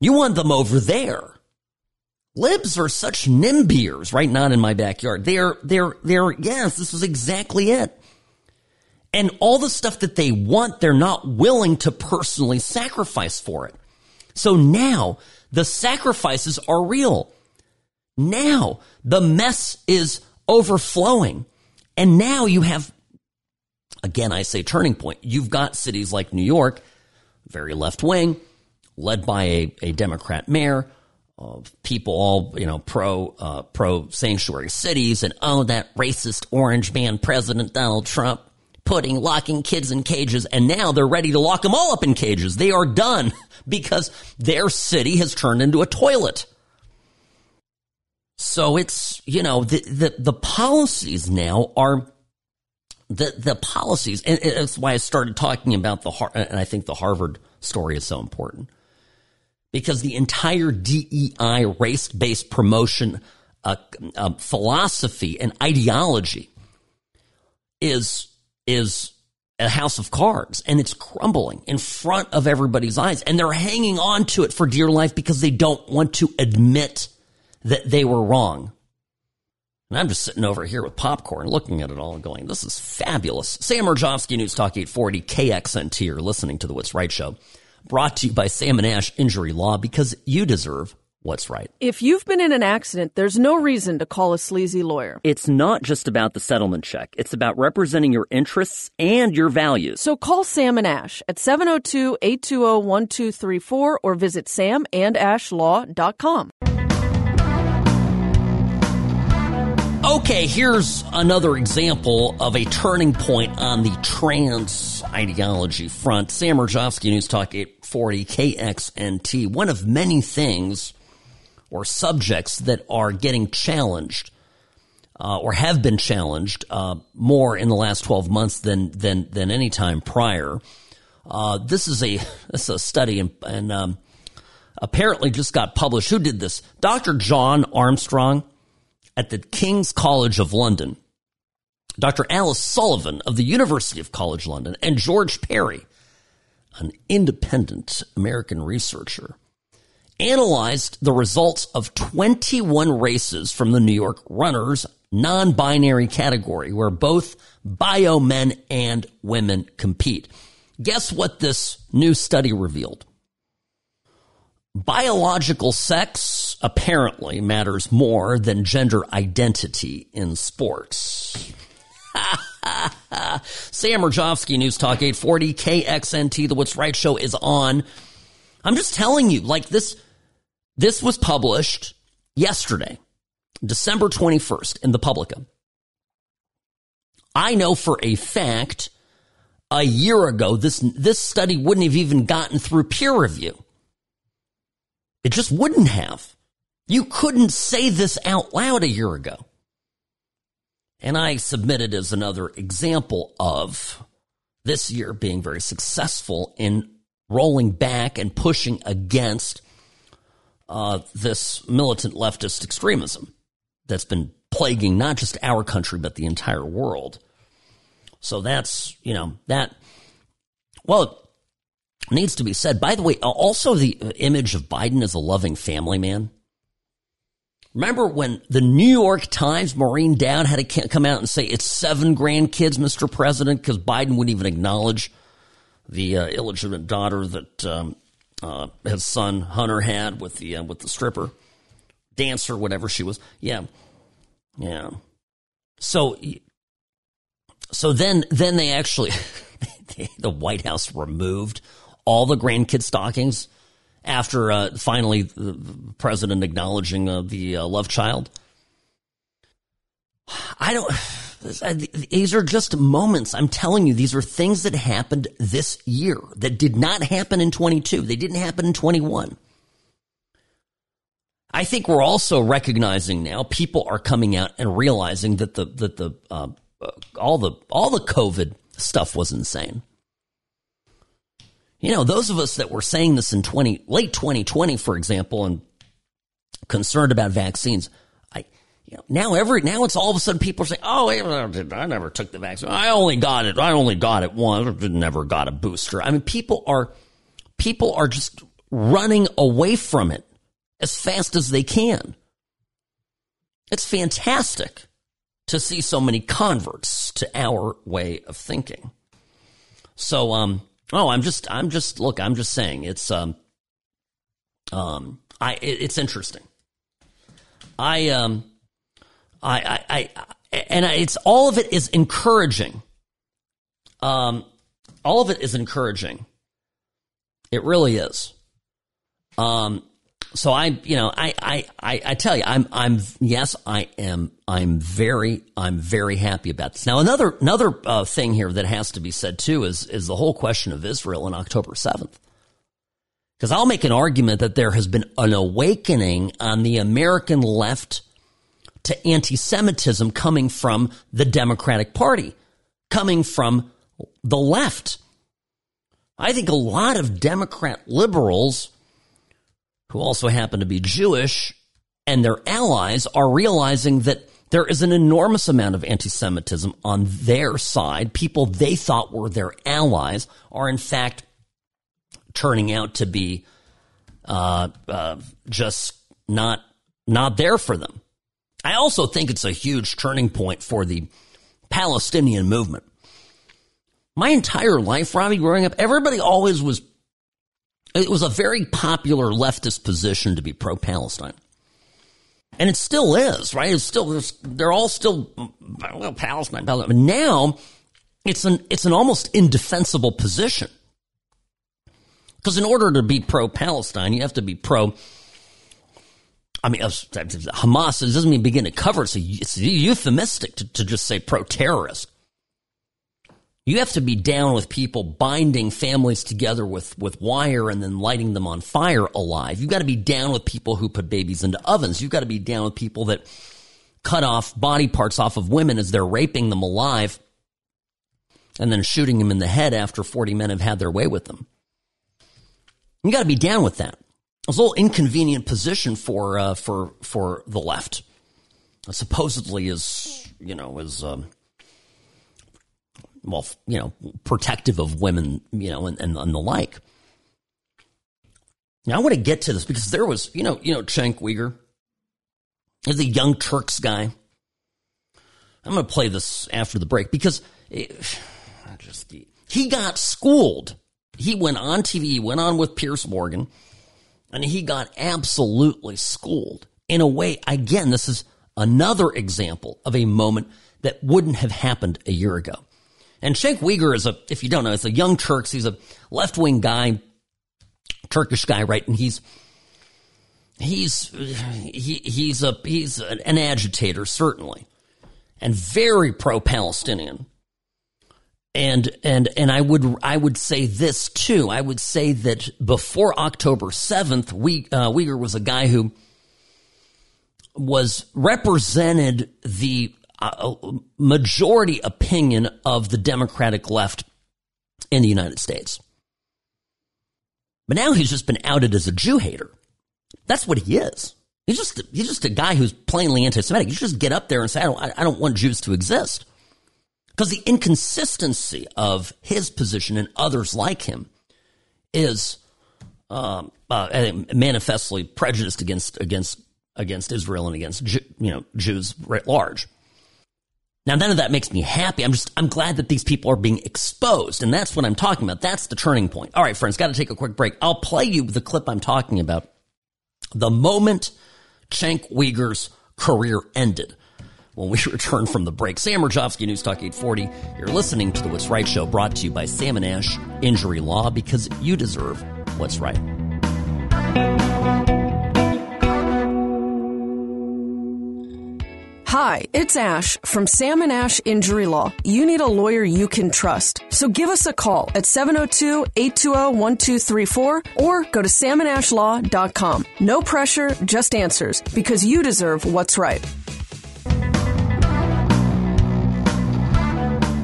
[0.00, 1.37] You want them over there.
[2.38, 4.30] Libs are such nimbiers, right?
[4.30, 5.24] Not in my backyard.
[5.24, 7.98] They're, they're, they're, yes, this is exactly it.
[9.12, 13.74] And all the stuff that they want, they're not willing to personally sacrifice for it.
[14.34, 15.18] So now
[15.50, 17.32] the sacrifices are real.
[18.16, 21.44] Now the mess is overflowing.
[21.96, 22.92] And now you have,
[24.02, 25.18] again, I say turning point.
[25.22, 26.80] You've got cities like New York
[27.48, 28.36] very left wing,
[28.96, 30.86] led by a, a Democrat mayor.
[31.40, 36.92] Uh, people all you know pro uh, pro sanctuary cities and oh that racist orange
[36.92, 38.40] man president Donald Trump
[38.84, 42.14] putting locking kids in cages and now they're ready to lock them all up in
[42.14, 42.56] cages.
[42.56, 43.32] They are done
[43.68, 46.46] because their city has turned into a toilet.
[48.36, 52.10] So it's you know the the, the policies now are
[53.08, 56.94] the the policies, and that's why I started talking about the and I think the
[56.94, 58.70] Harvard story is so important
[59.72, 63.20] because the entire DEI race based promotion
[63.64, 63.76] uh,
[64.16, 66.50] uh, philosophy and ideology
[67.80, 68.28] is
[68.66, 69.12] is
[69.58, 73.98] a house of cards and it's crumbling in front of everybody's eyes and they're hanging
[73.98, 77.08] on to it for dear life because they don't want to admit
[77.64, 78.72] that they were wrong
[79.90, 82.62] and I'm just sitting over here with popcorn looking at it all and going, this
[82.62, 83.56] is fabulous.
[83.60, 86.04] Sam Mirejovsky, News Talk 840, KXNT.
[86.04, 87.36] You're listening to the What's Right Show.
[87.86, 91.70] Brought to you by Sam and Ash Injury Law because you deserve what's right.
[91.80, 95.20] If you've been in an accident, there's no reason to call a sleazy lawyer.
[95.24, 97.14] It's not just about the settlement check.
[97.18, 100.00] It's about representing your interests and your values.
[100.00, 106.50] So call Sam and Ash at 702-820-1234 or visit samandashlaw.com.
[110.04, 116.30] Okay, here's another example of a turning point on the trans ideology front.
[116.30, 119.48] Sam Mirejovsky, News Talk 840 KXNT.
[119.48, 120.94] One of many things
[121.68, 124.30] or subjects that are getting challenged
[125.18, 129.50] uh, or have been challenged uh, more in the last 12 months than than than
[129.50, 130.58] any time prior.
[131.28, 132.16] Uh, this is a
[132.50, 133.98] this is a study and, and um,
[134.80, 136.08] apparently just got published.
[136.10, 136.62] Who did this?
[136.80, 137.14] Dr.
[137.14, 138.44] John Armstrong
[139.18, 140.96] at the King's College of London,
[141.98, 142.24] Dr.
[142.30, 145.84] Alice Sullivan of the University of College London, and George Perry,
[146.78, 149.34] an independent American researcher,
[150.20, 156.90] analyzed the results of 21 races from the New York Runners non binary category, where
[156.90, 160.28] both bio men and women compete.
[160.80, 163.04] Guess what this new study revealed?
[164.84, 171.52] Biological sex apparently matters more than gender identity in sports.
[173.72, 177.82] Sam Mirejovsky, News Talk 840, KXNT, the What's Right show is on.
[178.62, 179.96] I'm just telling you, like this,
[180.76, 181.94] this was published
[182.36, 183.00] yesterday,
[183.64, 185.44] December 21st in the Publica.
[187.34, 188.90] I know for a fact
[189.72, 193.64] a year ago, this, this study wouldn't have even gotten through peer review.
[195.28, 196.34] It just wouldn't have.
[196.86, 199.44] You couldn't say this out loud a year ago.
[201.00, 204.02] And I submit it as another example of
[204.64, 206.88] this year being very successful in
[207.28, 209.60] rolling back and pushing against
[210.66, 213.34] uh, this militant leftist extremism
[213.86, 217.18] that's been plaguing not just our country, but the entire world.
[218.20, 219.74] So that's, you know, that,
[220.86, 221.27] well,
[222.10, 222.80] needs to be said.
[222.80, 226.30] By the way, also the image of Biden as a loving family man.
[227.74, 231.64] Remember when the New York Times, Maureen Dowd, had to come out and say it's
[231.64, 233.10] seven grandkids, Mr.
[233.10, 235.12] President, because Biden wouldn't even acknowledge
[235.88, 237.96] the uh, illegitimate daughter that um,
[238.42, 241.30] uh, his son Hunter had with the uh, with the stripper
[242.16, 243.20] dancer, whatever she was.
[243.40, 243.62] Yeah,
[244.58, 244.90] yeah.
[245.78, 246.16] So,
[247.70, 249.10] so then then they actually
[250.18, 251.60] the White House removed
[252.08, 253.48] all the grandkid stockings
[254.02, 255.54] after uh, finally the
[255.98, 258.30] president acknowledging uh, the uh, love child.
[260.58, 260.90] I don't.
[262.10, 263.34] These are just moments.
[263.34, 267.50] I'm telling you, these are things that happened this year that did not happen in
[267.50, 268.00] 22.
[268.00, 269.36] They didn't happen in 21.
[271.52, 275.98] I think we're also recognizing now people are coming out and realizing that the that
[275.98, 276.48] the uh,
[277.16, 279.82] all the all the COVID stuff was insane.
[281.80, 285.44] You know, those of us that were saying this in 20 late 2020, for example,
[285.44, 285.60] and
[286.68, 287.88] concerned about vaccines,
[288.32, 288.44] I
[288.86, 291.86] you know, now every now it's all of a sudden people are saying, "Oh, I
[291.86, 292.68] never took the vaccine.
[292.68, 293.58] I only got it.
[293.58, 294.82] I only got it once.
[294.82, 296.92] Never got a booster." I mean, people are
[297.58, 300.26] people are just running away from it
[300.80, 302.16] as fast as they can.
[303.70, 304.86] It's fantastic
[305.46, 308.90] to see so many converts to our way of thinking.
[309.96, 310.62] So, um,
[310.92, 313.36] oh, I'm just, I'm just, look, I'm just saying it's, um,
[314.72, 316.42] um, I, it, it's interesting.
[317.78, 318.44] I, um,
[319.42, 320.10] I, I,
[320.52, 322.82] I, and it's all of it is encouraging.
[324.00, 324.44] Um,
[325.04, 326.26] all of it is encouraging.
[327.50, 328.34] It really is.
[329.36, 329.82] Um,
[330.34, 334.30] so I, you know, I, I, I, I, tell you, I'm, I'm, yes, I am,
[334.46, 336.86] I'm very, I'm very happy about this.
[336.86, 340.16] Now, another, another uh, thing here that has to be said too is, is the
[340.16, 342.12] whole question of Israel on October 7th.
[343.38, 348.02] Because I'll make an argument that there has been an awakening on the American left
[348.84, 352.34] to anti-Semitism coming from the Democratic Party,
[352.90, 353.70] coming from
[354.24, 354.98] the left.
[356.18, 358.70] I think a lot of Democrat liberals
[359.90, 361.54] who also happen to be Jewish,
[362.06, 367.04] and their allies are realizing that there is an enormous amount of anti Semitism on
[367.06, 368.12] their side.
[368.12, 371.24] People they thought were their allies are, in fact,
[372.34, 373.44] turning out to be
[374.24, 375.16] uh, uh,
[375.48, 375.94] just
[376.28, 376.60] not
[377.06, 378.00] not there for them.
[378.64, 381.06] I also think it's a huge turning point for the
[381.70, 382.84] Palestinian movement.
[384.16, 386.82] My entire life, Robbie, growing up, everybody always was
[387.94, 391.34] it was a very popular leftist position to be pro Palestine.
[392.58, 393.72] And it still is, right?
[393.72, 395.30] It's still, they're all still,
[395.94, 397.06] well, Palestine, Palestine.
[397.06, 397.58] Now,
[398.24, 400.68] it's an, it's an almost indefensible position.
[402.36, 404.94] Because in order to be pro Palestine, you have to be pro,
[406.62, 409.16] I mean, uh, Hamas, it doesn't mean begin to cover it.
[409.16, 412.10] It's euphemistic to, to just say pro terrorist.
[413.68, 417.98] You have to be down with people binding families together with, with wire and then
[417.98, 419.60] lighting them on fire alive.
[419.60, 422.00] You've got to be down with people who put babies into ovens.
[422.00, 423.26] You've got to be down with people that
[424.02, 427.18] cut off body parts off of women as they're raping them alive
[428.58, 431.26] and then shooting them in the head after 40 men have had their way with
[431.26, 431.46] them.
[433.04, 433.98] You got to be down with that.
[434.48, 438.00] It's a little inconvenient position for uh, for for the left.
[438.90, 441.26] Supposedly is you know is um,
[443.30, 443.92] well, you know,
[444.24, 446.78] protective of women, you know, and, and, and the like.
[448.86, 451.20] Now I want to get to this because there was, you know, you know, Cenk
[451.20, 451.56] Uygur
[452.86, 454.10] is a young Turks guy.
[455.64, 458.18] I'm going to play this after the break because it,
[458.78, 459.12] just
[459.48, 460.76] he got schooled.
[461.18, 463.48] He went on TV, went on with Piers Morgan,
[464.32, 467.38] and he got absolutely schooled in a way.
[467.46, 468.24] Again, this is
[468.56, 470.48] another example of a moment
[470.82, 472.64] that wouldn't have happened a year ago.
[473.20, 475.50] And Cenk Uygur is a, if you don't know, it's a young Turks.
[475.50, 475.76] He's a
[476.10, 477.00] left wing guy,
[478.10, 478.86] Turkish guy, right?
[478.86, 479.20] And he's,
[480.58, 484.66] he's, he, he's a, he's an agitator, certainly,
[485.40, 487.26] and very pro Palestinian.
[488.54, 491.50] And, and, and I would, I would say this too.
[491.50, 495.92] I would say that before October 7th, we, uh, Uygur was a guy who
[497.54, 500.54] was represented the a
[500.98, 504.04] majority opinion of the Democratic left
[504.90, 505.80] in the United States.
[507.66, 509.50] But now he's just been outed as a Jew hater.
[510.26, 511.14] That's what he is.
[511.46, 513.68] He's just he's just a guy who's plainly anti-Semitic.
[513.68, 516.26] You just get up there and say, I don't, I don't want Jews to exist,
[517.08, 521.08] because the inconsistency of his position and others like him
[521.94, 522.38] is
[523.10, 526.40] um, uh, manifestly prejudiced against against
[526.76, 527.82] against Israel and against
[528.20, 529.68] you know Jews writ large.
[530.88, 532.02] Now, none of that makes me happy.
[532.02, 534.42] I'm just, I'm glad that these people are being exposed.
[534.42, 535.42] And that's what I'm talking about.
[535.42, 536.30] That's the turning point.
[536.32, 537.56] All right, friends, got to take a quick break.
[537.60, 539.50] I'll play you the clip I'm talking about.
[540.34, 541.10] The moment
[541.70, 543.96] Cenk Uygur's career ended
[544.54, 545.78] when we return from the break.
[545.78, 547.28] Sam Mirejovsky, News Talk 840.
[547.58, 550.80] You're listening to the What's Right Show brought to you by Sam and Ash Injury
[550.80, 552.24] Law because you deserve
[552.58, 552.98] what's right.
[559.08, 561.94] Hi, it's Ash from Sam and Ash Injury Law.
[562.04, 563.82] You need a lawyer you can trust.
[563.88, 569.86] So give us a call at 702-820-1234 or go to samandashlaw.com.
[570.00, 573.24] No pressure, just answers because you deserve what's right.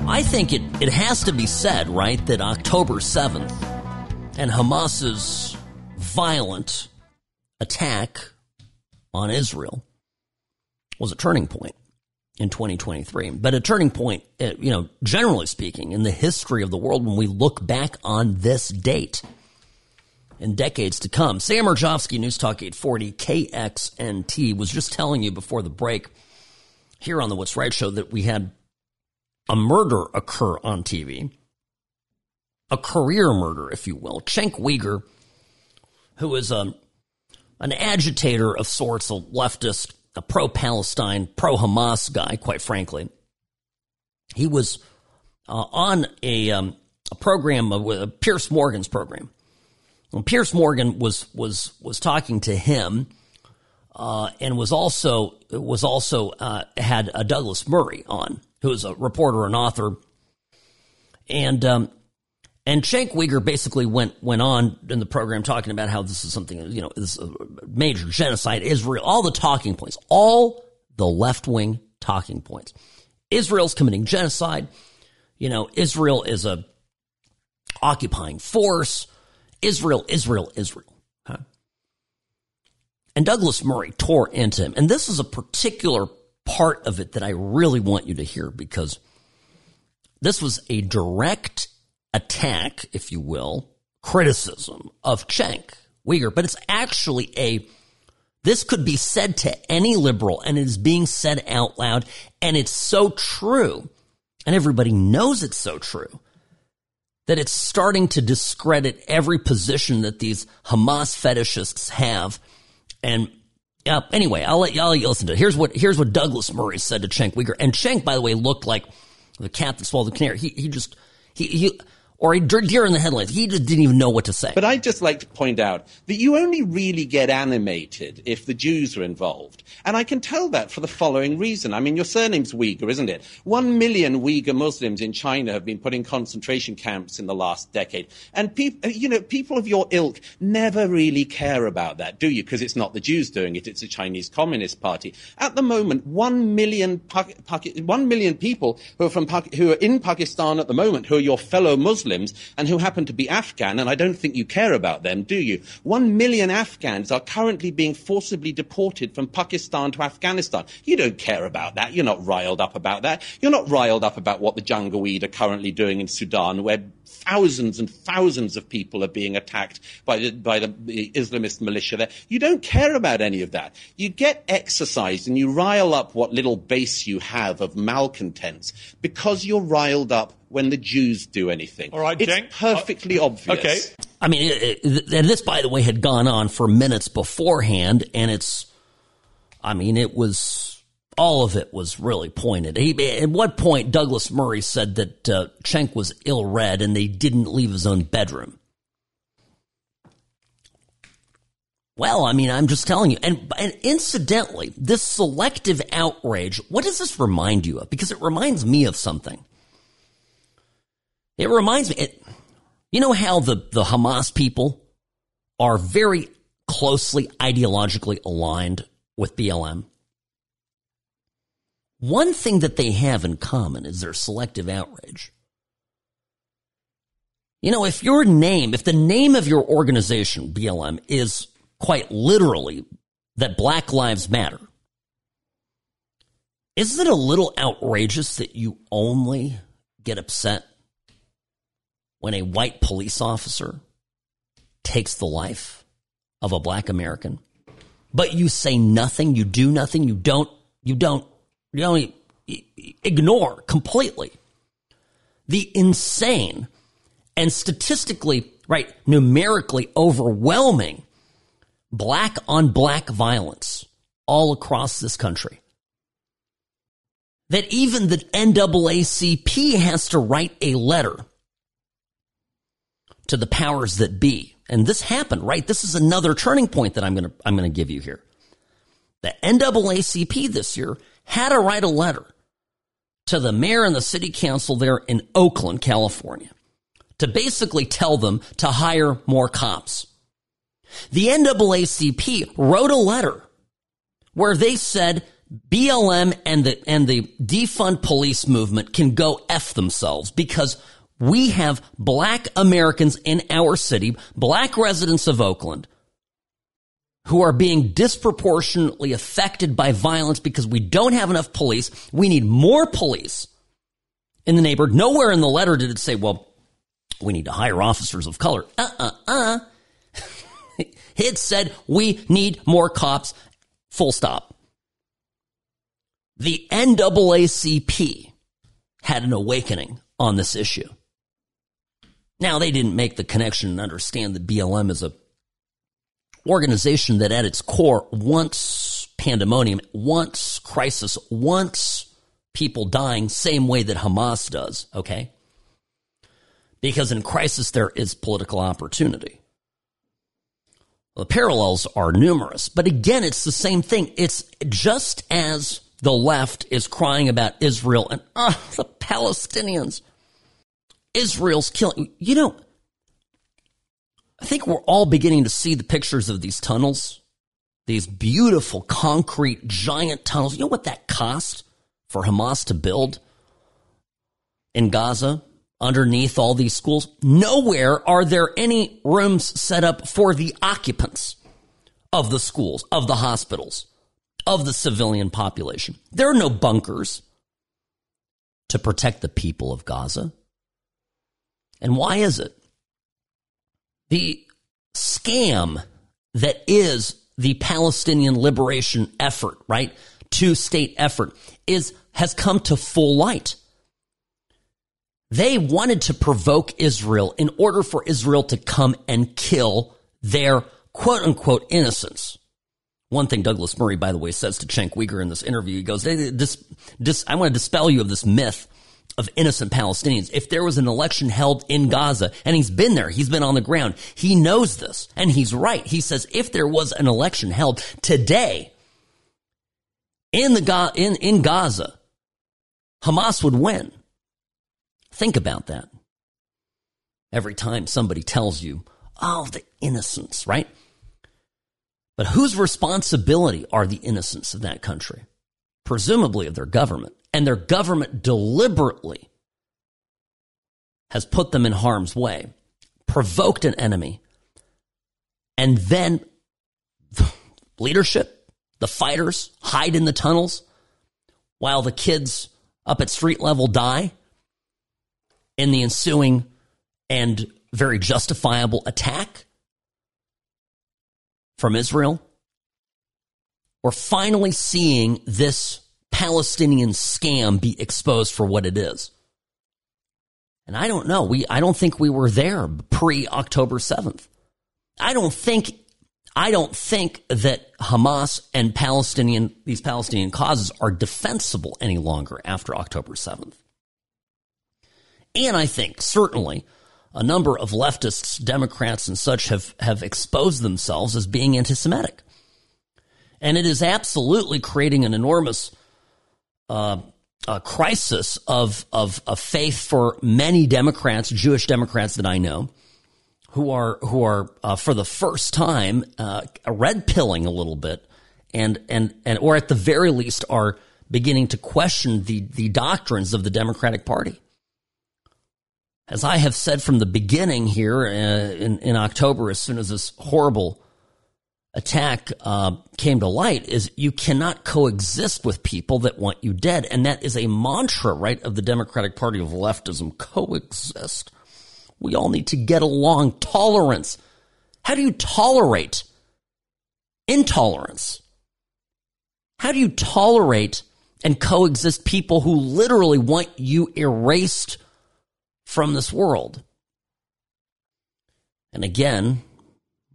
[0.06, 3.50] I think it, it has to be said, right, that October 7th
[4.36, 5.56] and Hamas's
[5.96, 6.88] violent
[7.58, 8.18] attack
[9.14, 9.82] on Israel
[10.98, 11.74] was a turning point
[12.38, 16.70] in 2023, but a turning point, uh, you know, generally speaking, in the history of
[16.70, 19.22] the world when we look back on this date
[20.40, 21.38] in decades to come.
[21.38, 26.08] Sam Mirejovsky, News Talk 840, KXNT, was just telling you before the break
[26.98, 28.50] here on the What's Right show that we had
[29.48, 31.30] a murder occur on TV,
[32.70, 34.20] a career murder, if you will.
[34.22, 35.02] Cenk Uygur,
[36.16, 36.74] who is a, um,
[37.60, 43.08] an agitator of sorts, a leftist a pro Palestine, pro Hamas guy, quite frankly.
[44.34, 44.78] He was
[45.48, 46.76] uh, on a, um,
[47.10, 49.30] a program uh, Piers Morgan's program.
[50.14, 53.08] And Piers Morgan was was was talking to him,
[53.96, 58.94] uh, and was also was also uh, had a Douglas Murray on, who is a
[58.94, 59.96] reporter and author,
[61.28, 61.90] and um,
[62.66, 66.32] and Cenk Uygur basically went went on in the program talking about how this is
[66.32, 67.30] something you know is a
[67.66, 68.62] major genocide.
[68.62, 70.64] Israel, all the talking points, all
[70.96, 72.72] the left wing talking points.
[73.30, 74.68] Israel's committing genocide.
[75.36, 76.64] You know, Israel is a
[77.82, 79.08] occupying force.
[79.60, 80.92] Israel, Israel, Israel.
[81.26, 81.38] Huh?
[83.16, 84.74] And Douglas Murray tore into him.
[84.76, 86.06] And this is a particular
[86.44, 88.98] part of it that I really want you to hear because
[90.20, 91.68] this was a direct
[92.14, 93.68] attack, if you will,
[94.02, 95.74] criticism of Cenk
[96.06, 97.66] Uygur, but it's actually a
[98.44, 102.04] this could be said to any liberal and it is being said out loud
[102.42, 103.88] and it's so true
[104.46, 106.20] and everybody knows it's so true
[107.26, 112.38] that it's starting to discredit every position that these Hamas fetishists have
[113.02, 113.30] and
[113.86, 115.38] uh, anyway, I'll let, you listen to it.
[115.38, 117.54] Here's what, here's what Douglas Murray said to Cenk Uygur.
[117.58, 118.86] And Cenk, by the way, looked like
[119.38, 120.38] the cat that swallowed the canary.
[120.38, 120.96] He, he just,
[121.34, 121.80] he, he,
[122.18, 123.32] or a deer in the headlights.
[123.32, 124.52] He just didn't even know what to say.
[124.54, 128.54] But I'd just like to point out that you only really get animated if the
[128.54, 129.62] Jews are involved.
[129.84, 131.74] And I can tell that for the following reason.
[131.74, 133.24] I mean, your surname's Uyghur, isn't it?
[133.42, 137.72] One million Uyghur Muslims in China have been put in concentration camps in the last
[137.72, 138.06] decade.
[138.32, 142.30] And people, uh, you know, people of your ilk never really care about that, do
[142.30, 142.44] you?
[142.44, 145.14] Because it's not the Jews doing it, it's the Chinese Communist Party.
[145.38, 147.00] At the moment, one million,
[147.84, 151.20] one million people who are, from, who are in Pakistan at the moment, who are
[151.20, 154.44] your fellow Muslims, Muslims and who happen to be Afghan, and I don't think you
[154.44, 155.62] care about them, do you?
[155.82, 160.66] One million Afghans are currently being forcibly deported from Pakistan to Afghanistan.
[160.84, 161.94] You don't care about that.
[161.94, 163.22] You're not riled up about that.
[163.40, 166.84] You're not riled up about what the Janjaweed are currently doing in Sudan, where
[167.26, 170.68] thousands and thousands of people are being attacked by the, by the
[171.14, 172.08] Islamist militia there.
[172.28, 173.74] You don't care about any of that.
[173.96, 179.44] You get exercised and you rile up what little base you have of malcontents because
[179.44, 181.90] you're riled up when the Jews do anything.
[181.92, 182.50] All right, it's Cenk.
[182.50, 183.58] perfectly uh, obvious.
[183.58, 183.80] Okay.
[184.20, 188.04] I mean, it, it, and this, by the way, had gone on for minutes beforehand,
[188.14, 188.66] and it's,
[189.62, 190.73] I mean, it was
[191.16, 192.76] all of it was really pointed.
[192.76, 197.06] He, at what point Douglas Murray said that uh, Cenk was ill read and they
[197.06, 198.58] didn't leave his own bedroom.
[201.96, 203.18] Well, I mean, I'm just telling you.
[203.22, 207.88] And, and incidentally, this selective outrage, what does this remind you of?
[207.88, 209.44] Because it reminds me of something.
[211.38, 212.22] It reminds me, it,
[212.90, 214.84] you know how the, the Hamas people
[215.60, 216.28] are very
[216.66, 218.84] closely ideologically aligned
[219.16, 219.84] with BLM?
[222.04, 225.32] One thing that they have in common is their selective outrage.
[227.62, 231.46] You know, if your name, if the name of your organization, BLM, is
[231.78, 232.84] quite literally
[233.36, 234.60] that Black Lives Matter,
[236.76, 239.58] isn't it a little outrageous that you only
[240.02, 240.66] get upset
[242.18, 243.80] when a white police officer
[244.82, 245.86] takes the life
[246.42, 247.38] of a black American?
[248.12, 250.50] But you say nothing, you do nothing, you don't,
[250.82, 251.26] you don't,
[251.74, 252.14] you don't
[253.02, 254.30] ignore completely
[255.48, 256.68] the insane
[257.36, 261.02] and statistically, right, numerically overwhelming
[261.90, 263.84] black on black violence
[264.26, 265.60] all across this country.
[267.50, 271.26] That even the NAACP has to write a letter
[273.26, 274.54] to the powers that be.
[274.68, 275.66] And this happened, right?
[275.66, 278.20] This is another turning point that I'm going to, I'm going to give you here.
[279.22, 282.26] The NAACP this year had to write a letter
[283.26, 286.50] to the mayor and the city council there in Oakland, California,
[287.18, 290.06] to basically tell them to hire more cops.
[291.10, 293.42] The NAACP wrote a letter
[294.34, 295.24] where they said
[295.68, 300.76] BLM and the, and the defund police movement can go F themselves because
[301.18, 305.86] we have black Americans in our city, black residents of Oakland,
[307.26, 311.90] who are being disproportionately affected by violence because we don't have enough police.
[312.12, 313.46] We need more police
[314.44, 314.94] in the neighborhood.
[314.94, 316.48] Nowhere in the letter did it say, well,
[317.20, 318.66] we need to hire officers of color.
[318.76, 319.58] Uh uh uh.
[321.16, 323.32] it said we need more cops.
[323.90, 324.54] Full stop.
[326.36, 328.32] The NAACP
[329.02, 330.88] had an awakening on this issue.
[332.40, 335.12] Now, they didn't make the connection and understand that BLM is a
[336.46, 342.14] organization that at its core wants pandemonium, wants crisis, wants
[342.52, 345.32] people dying, same way that Hamas does, okay?
[346.80, 349.40] Because in crisis, there is political opportunity.
[351.16, 354.12] The parallels are numerous, but again, it's the same thing.
[354.16, 360.02] It's just as the left is crying about Israel and, ah, the Palestinians.
[361.14, 362.10] Israel's killing.
[362.18, 362.56] You know,
[364.44, 367.22] I think we're all beginning to see the pictures of these tunnels,
[367.86, 370.52] these beautiful concrete giant tunnels.
[370.52, 371.64] You know what that cost
[372.10, 373.20] for Hamas to build
[374.74, 375.42] in Gaza
[375.80, 377.08] underneath all these schools?
[377.22, 381.36] Nowhere are there any rooms set up for the occupants
[382.12, 383.86] of the schools, of the hospitals,
[384.46, 385.96] of the civilian population.
[386.12, 387.22] There are no bunkers
[388.68, 390.34] to protect the people of Gaza.
[391.80, 392.54] And why is it?
[394.08, 394.44] The
[394.94, 395.82] scam
[396.34, 399.92] that is the Palestinian liberation effort, right?
[400.30, 401.34] Two state effort
[401.66, 403.56] is, has come to full light.
[405.30, 411.22] They wanted to provoke Israel in order for Israel to come and kill their quote
[411.22, 412.38] unquote innocents.
[413.08, 415.82] One thing Douglas Murray, by the way, says to Cenk Uygur in this interview, he
[415.82, 416.64] goes, this,
[416.98, 418.66] this, I want to dispel you of this myth
[419.16, 420.30] of innocent Palestinians.
[420.32, 423.54] If there was an election held in Gaza, and he's been there, he's been on
[423.54, 425.86] the ground, he knows this, and he's right.
[425.86, 428.72] He says if there was an election held today
[430.32, 431.98] in the in in Gaza,
[433.04, 433.92] Hamas would win.
[435.12, 435.88] Think about that.
[437.32, 438.84] Every time somebody tells you,
[439.20, 440.68] "Oh, the innocents," right?
[442.16, 445.26] But whose responsibility are the innocents of that country?
[445.84, 449.28] Presumably of their government and their government deliberately
[451.10, 452.46] has put them in harm's way,
[453.06, 454.20] provoked an enemy,
[455.58, 456.24] and then
[457.10, 457.30] the
[457.80, 458.48] leadership,
[458.78, 460.62] the fighters, hide in the tunnels
[461.58, 462.50] while the kids
[462.86, 464.12] up at street level die
[465.56, 466.44] in the ensuing
[467.10, 469.46] and very justifiable attack
[471.58, 472.22] from Israel.
[473.82, 475.83] We're finally seeing this
[476.14, 479.10] Palestinian scam be exposed for what it is.
[480.64, 481.24] And I don't know.
[481.24, 484.28] We I don't think we were there pre October 7th.
[485.00, 485.72] I don't think
[486.36, 492.76] I don't think that Hamas and Palestinian these Palestinian causes are defensible any longer after
[492.76, 493.54] October 7th.
[495.34, 496.64] And I think certainly
[497.12, 502.22] a number of leftists, Democrats and such have have exposed themselves as being anti-Semitic.
[503.40, 505.72] And it is absolutely creating an enormous
[506.68, 506.98] uh,
[507.46, 512.70] a crisis of, of, of faith for many Democrats, Jewish Democrats that I know,
[513.54, 518.04] who are who are uh, for the first time uh, red pilling a little bit,
[518.52, 520.76] and and and or at the very least are
[521.08, 524.40] beginning to question the the doctrines of the Democratic Party.
[526.08, 529.88] As I have said from the beginning here uh, in in October, as soon as
[529.88, 530.82] this horrible
[531.74, 536.86] attack uh, came to light is you cannot coexist with people that want you dead.
[536.90, 541.32] And that is a mantra, right, of the Democratic Party of leftism coexist.
[541.98, 543.38] We all need to get along.
[543.40, 544.18] Tolerance.
[544.84, 546.04] How do you tolerate
[547.26, 548.22] intolerance?
[549.58, 550.82] How do you tolerate
[551.24, 554.78] and coexist people who literally want you erased
[555.64, 556.62] from this world?
[558.72, 559.42] And again,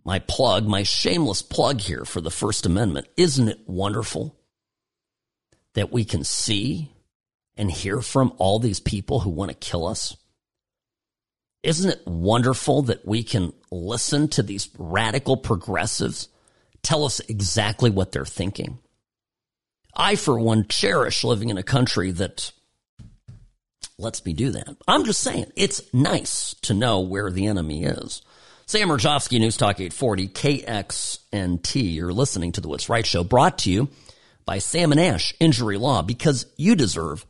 [0.10, 3.08] my plug, my shameless plug here for the First Amendment.
[3.16, 4.36] Isn't it wonderful
[5.76, 6.92] that we can see
[7.56, 10.18] and hear from all these people who want to kill us?
[11.62, 16.28] Isn't it wonderful that we can listen to these radical progressives
[16.82, 18.80] tell us exactly what they're thinking?
[19.96, 22.52] I, for one, cherish living in a country that
[24.00, 24.76] lets me do that.
[24.88, 28.24] I'm just saying, it's nice to know where the enemy is.
[28.70, 31.96] Sam Mirejovsky, News Talk 840, KXNT.
[31.96, 33.90] You're listening to the What's Right Show, brought to you
[34.46, 37.26] by Sam and Ash Injury Law, because you deserve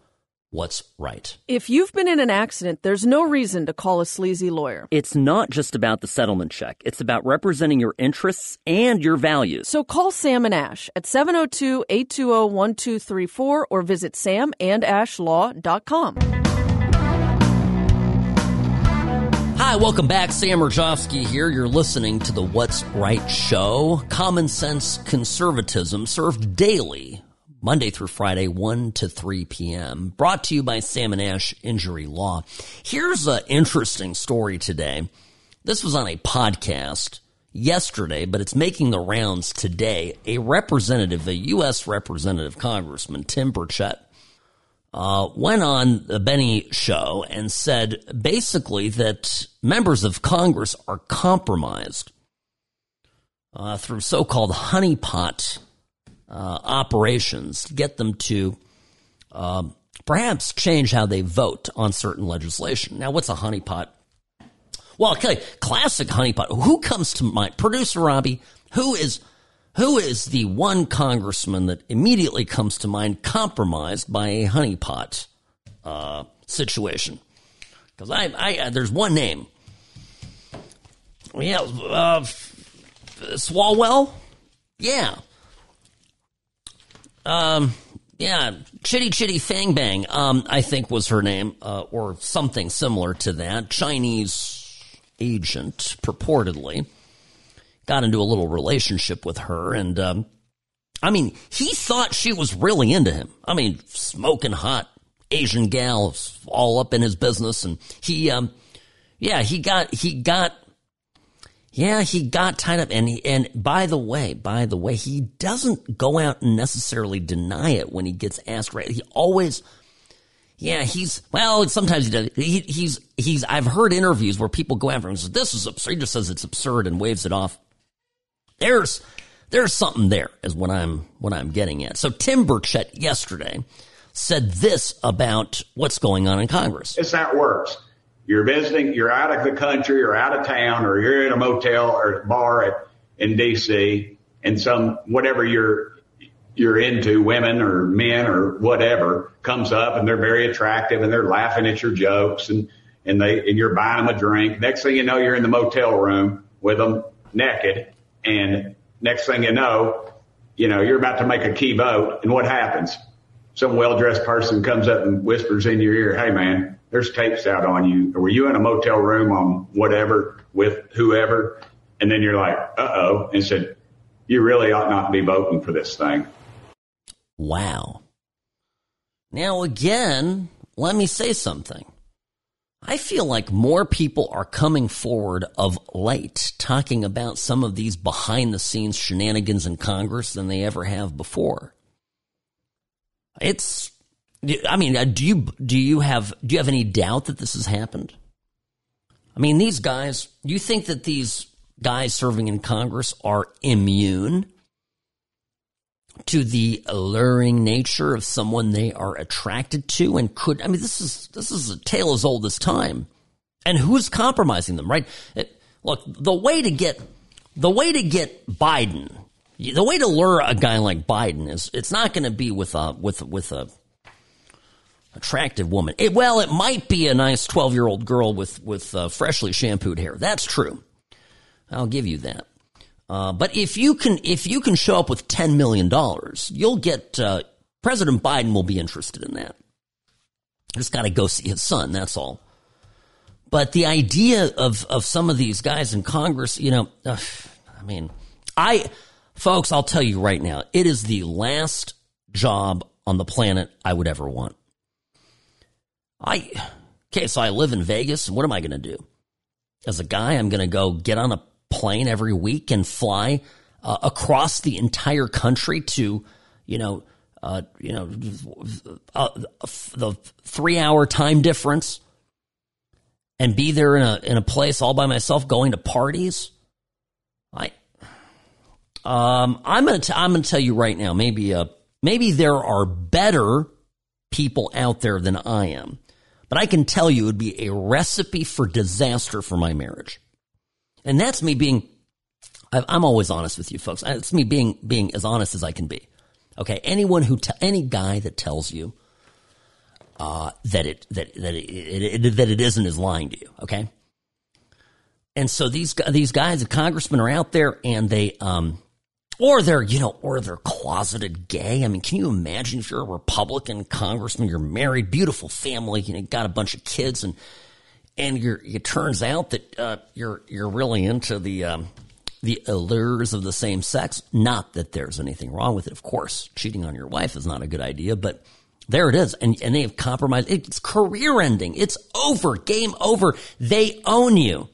[0.49, 1.37] what's right.
[1.47, 4.85] If you've been in an accident, there's no reason to call a sleazy lawyer.
[4.91, 6.81] It's not just about the settlement check.
[6.83, 9.69] It's about representing your interests and your values.
[9.69, 16.38] So call Sam and Ash at 702-820-1234 or visit samandashlaw.com.
[19.69, 20.31] Hi, welcome back.
[20.31, 21.47] Sam Mirejovsky here.
[21.47, 24.01] You're listening to the What's Right show.
[24.09, 27.21] Common sense conservatism served daily,
[27.61, 30.11] Monday through Friday, 1 to 3 p.m.
[30.17, 32.41] Brought to you by Sam and Ash Injury Law.
[32.83, 35.07] Here's an interesting story today.
[35.63, 37.19] This was on a podcast
[37.53, 40.15] yesterday, but it's making the rounds today.
[40.25, 41.85] A representative, a U.S.
[41.85, 43.99] representative, Congressman Tim Burchett,
[44.93, 52.11] uh, went on the Benny show and said basically that members of Congress are compromised
[53.53, 55.59] uh, through so called honeypot
[56.29, 58.57] uh, operations to get them to
[59.31, 59.75] um,
[60.05, 62.99] perhaps change how they vote on certain legislation.
[62.99, 63.87] Now, what's a honeypot?
[64.97, 66.47] Well, okay, classic honeypot.
[66.63, 67.57] Who comes to mind?
[67.57, 68.41] Producer Robbie,
[68.73, 69.21] who is
[69.75, 75.27] who is the one congressman that immediately comes to mind compromised by a honeypot
[75.83, 77.19] uh, situation?
[77.95, 79.47] Because I, I, uh, there's one name.
[81.35, 82.21] Yeah, uh,
[83.35, 84.11] Swalwell.
[84.79, 85.15] Yeah.
[87.25, 87.73] Um,
[88.17, 90.05] yeah, Chitty Chitty Fang Bang.
[90.09, 93.69] Um, I think was her name, uh, or something similar to that.
[93.69, 94.83] Chinese
[95.19, 96.85] agent, purportedly
[97.89, 99.73] got into a little relationship with her.
[99.73, 100.25] And, um,
[101.01, 103.29] I mean, he thought she was really into him.
[103.43, 104.87] I mean, smoking hot
[105.31, 107.65] Asian gal all up in his business.
[107.65, 108.53] And he, um,
[109.17, 110.53] yeah, he got, he got,
[111.71, 112.89] yeah, he got tied up.
[112.91, 117.19] And he, and by the way, by the way, he doesn't go out and necessarily
[117.19, 118.87] deny it when he gets asked, right?
[118.87, 119.63] He always,
[120.57, 121.67] yeah, he's well.
[121.69, 122.29] Sometimes he does.
[122.35, 123.45] He, he's he's.
[123.45, 126.11] I've heard interviews where people go after him and say, "This is absurd." He just
[126.11, 127.57] says it's absurd and waves it off.
[128.59, 129.01] There's
[129.49, 131.97] there's something there is what I'm what I'm getting at.
[131.97, 133.63] So Tim Burchett yesterday
[134.13, 136.97] said this about what's going on in Congress.
[136.97, 137.77] It's how it works.
[138.25, 141.37] You're visiting, you're out of the country or out of town or you're in a
[141.37, 142.87] motel or bar at,
[143.17, 145.97] in DC and some whatever you're
[146.55, 151.29] you're into, women or men or whatever, comes up and they're very attractive and they're
[151.29, 152.69] laughing at your jokes and
[153.05, 154.59] and they and you're buying them a drink.
[154.59, 157.03] Next thing you know, you're in the motel room with them
[157.33, 160.13] naked and next thing you know,
[160.55, 162.97] you know, you're about to make a key vote and what happens?
[163.55, 167.65] Some well-dressed person comes up and whispers in your ear, Hey man, there's tapes out
[167.65, 168.13] on you.
[168.15, 171.61] Or were you in a motel room on whatever with whoever?
[172.01, 173.75] And then you're like, uh oh, and said,
[174.27, 176.27] you really ought not be voting for this thing.
[177.37, 178.01] Wow.
[179.31, 181.85] Now again, let me say something.
[182.81, 187.97] I feel like more people are coming forward of late talking about some of these
[187.97, 191.75] behind the scenes shenanigans in Congress than they ever have before.
[193.41, 193.91] It's,
[194.67, 197.53] I mean, uh, do you, do you have, do you have any doubt that this
[197.53, 198.13] has happened?
[199.35, 201.47] I mean, these guys, you think that these
[201.81, 204.45] guys serving in Congress are immune
[206.27, 211.01] to the alluring nature of someone they are attracted to and could I mean this
[211.01, 213.07] is this is a tale as old as time.
[213.65, 215.05] And who's compromising them, right?
[215.35, 216.99] It, look, the way to get
[217.55, 219.09] the way to get Biden,
[219.57, 222.73] the way to lure a guy like Biden is it's not going to be with
[222.75, 223.69] a with with a
[225.15, 225.95] attractive woman.
[225.97, 230.15] It, well, it might be a nice 12-year-old girl with with uh, freshly shampooed hair.
[230.17, 230.83] That's true.
[231.71, 232.47] I'll give you that.
[233.09, 236.77] Uh, but if you can, if you can show up with ten million dollars, you'll
[236.77, 237.41] get uh,
[237.81, 239.55] President Biden will be interested in that.
[240.75, 241.91] Just got to go see his son.
[241.91, 242.39] That's all.
[243.49, 247.19] But the idea of of some of these guys in Congress, you know, ugh,
[247.79, 248.11] I mean,
[248.55, 248.85] I,
[249.35, 251.95] folks, I'll tell you right now, it is the last
[252.31, 254.55] job on the planet I would ever want.
[256.21, 256.51] I,
[257.11, 259.03] okay, so I live in Vegas, and what am I going to do?
[259.87, 263.41] As a guy, I'm going to go get on a plane every week and fly
[263.83, 266.25] uh, across the entire country to,
[266.65, 267.03] you know,
[267.41, 268.09] uh, you know,
[269.15, 269.29] uh,
[269.95, 270.13] the
[270.43, 272.01] three hour time difference
[273.39, 276.51] and be there in a, in a place all by myself going to parties.
[277.53, 277.71] I,
[279.05, 281.65] um, I'm going to, I'm going to tell you right now, maybe, uh,
[282.03, 283.67] maybe there are better
[284.31, 285.97] people out there than I am,
[286.49, 290.19] but I can tell you it would be a recipe for disaster for my marriage.
[291.05, 291.87] And that's me being,
[292.71, 294.03] I'm always honest with you folks.
[294.05, 296.07] It's me being, being as honest as I can be.
[296.57, 296.79] Okay.
[296.83, 298.93] Anyone who, any guy that tells you,
[300.19, 303.49] uh, that it, that, that it, it, it, that it isn't is lying to you.
[303.61, 303.89] Okay.
[305.35, 308.83] And so these, these guys, the congressmen are out there and they, um,
[309.39, 311.85] or they're, you know, or they're closeted gay.
[311.85, 316.13] I mean, can you imagine if you're a Republican congressman, you're married, beautiful family, you
[316.13, 317.35] know, got a bunch of kids and,
[318.19, 321.87] and it turns out that uh, you're you're really into the um,
[322.43, 324.21] the allures of the same sex.
[324.33, 326.49] Not that there's anything wrong with it, of course.
[326.55, 328.43] Cheating on your wife is not a good idea, but
[328.89, 330.51] there it is, and and they have compromised.
[330.51, 331.75] It's career ending.
[331.75, 332.57] It's over.
[332.57, 333.35] Game over.
[333.59, 334.67] They own you.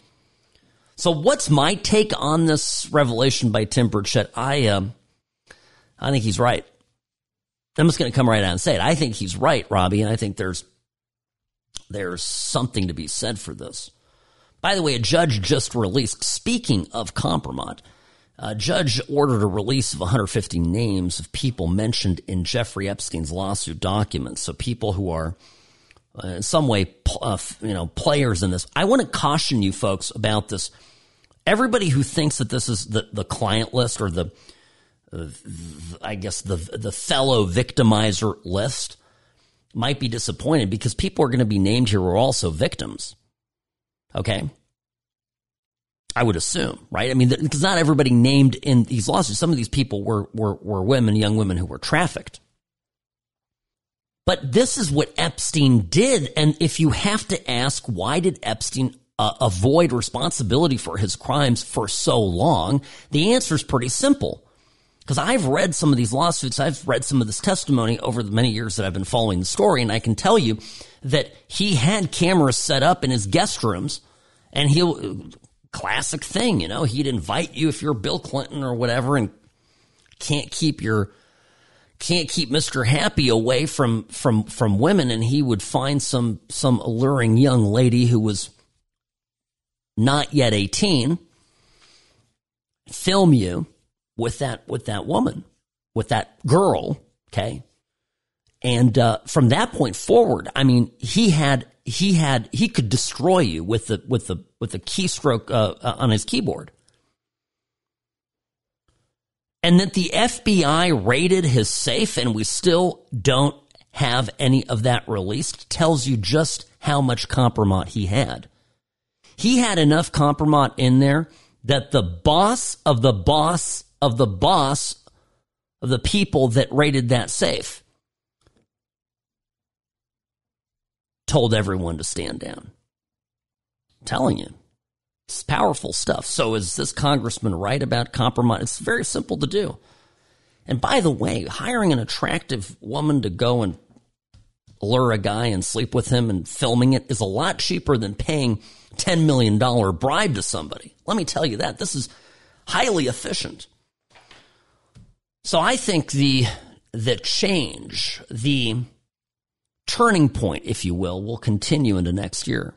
[0.95, 4.29] So what's my take on this revelation by Tim Burchett?
[4.35, 4.95] I um,
[5.99, 6.65] I think he's right.
[7.77, 8.81] I'm just going to come right out and say it.
[8.81, 10.63] I think he's right, Robbie, and I think there's
[11.89, 13.91] there's something to be said for this.
[14.61, 17.77] By the way, a judge just released, speaking of compromise,
[18.37, 23.79] a judge ordered a release of 150 names of people mentioned in Jeffrey Epstein's lawsuit
[23.79, 24.41] documents.
[24.41, 25.35] So people who are
[26.21, 28.67] uh, in some way, uh, you know, players in this.
[28.75, 30.71] I want to caution you folks about this.
[31.45, 34.31] Everybody who thinks that this is the, the client list or the,
[35.11, 35.27] uh,
[36.01, 38.97] I guess the the fellow victimizer list,
[39.75, 43.15] might be disappointed because people are going to be named here are also victims.
[44.15, 44.49] Okay.
[46.15, 47.11] I would assume, right?
[47.11, 50.55] I mean, because not everybody named in these lawsuits, some of these people were, were,
[50.55, 52.39] were women, young women who were trafficked.
[54.25, 56.31] But this is what Epstein did.
[56.37, 61.63] And if you have to ask, why did Epstein uh, avoid responsibility for his crimes
[61.63, 62.81] for so long?
[63.11, 64.44] The answer is pretty simple.
[65.05, 68.31] Because I've read some of these lawsuits, I've read some of this testimony over the
[68.31, 70.57] many years that I've been following the story, and I can tell you
[71.03, 74.01] that he had cameras set up in his guest rooms,
[74.51, 75.29] and he'll
[75.71, 79.29] classic thing, you know, he'd invite you if you're Bill Clinton or whatever, and
[80.19, 81.11] can't keep your
[81.99, 82.85] can't keep Mr.
[82.85, 88.07] Happy away from from from women, and he would find some some alluring young lady
[88.07, 88.49] who was
[89.97, 91.19] not yet eighteen,
[92.89, 93.67] film you
[94.17, 95.43] with that with that woman,
[95.93, 96.99] with that girl.
[97.29, 97.63] Okay,
[98.61, 103.39] and uh, from that point forward, I mean, he had he had he could destroy
[103.39, 106.71] you with the with the with the keystroke uh, uh, on his keyboard.
[109.61, 113.55] And that the FBI raided his safe and we still don't
[113.91, 118.47] have any of that released tells you just how much compromise he had.
[119.35, 121.29] He had enough compromise in there
[121.63, 124.95] that the boss of the boss of the boss
[125.81, 127.83] of the people that raided that safe
[131.25, 132.71] told everyone to stand down.
[133.99, 134.53] I'm telling you,
[135.27, 136.25] it's powerful stuff.
[136.25, 138.61] So is this congressman right about compromise?
[138.61, 139.79] It's very simple to do.
[140.67, 143.77] And by the way, hiring an attractive woman to go and
[144.81, 148.13] lure a guy and sleep with him and filming it is a lot cheaper than
[148.13, 148.61] paying
[148.97, 149.57] $10 million
[149.97, 150.95] bribe to somebody.
[151.07, 151.79] Let me tell you that.
[151.79, 152.07] This is
[152.67, 153.65] highly efficient.
[155.45, 156.45] So I think the
[156.91, 158.77] the change, the
[159.85, 162.73] turning point, if you will, will continue into next year.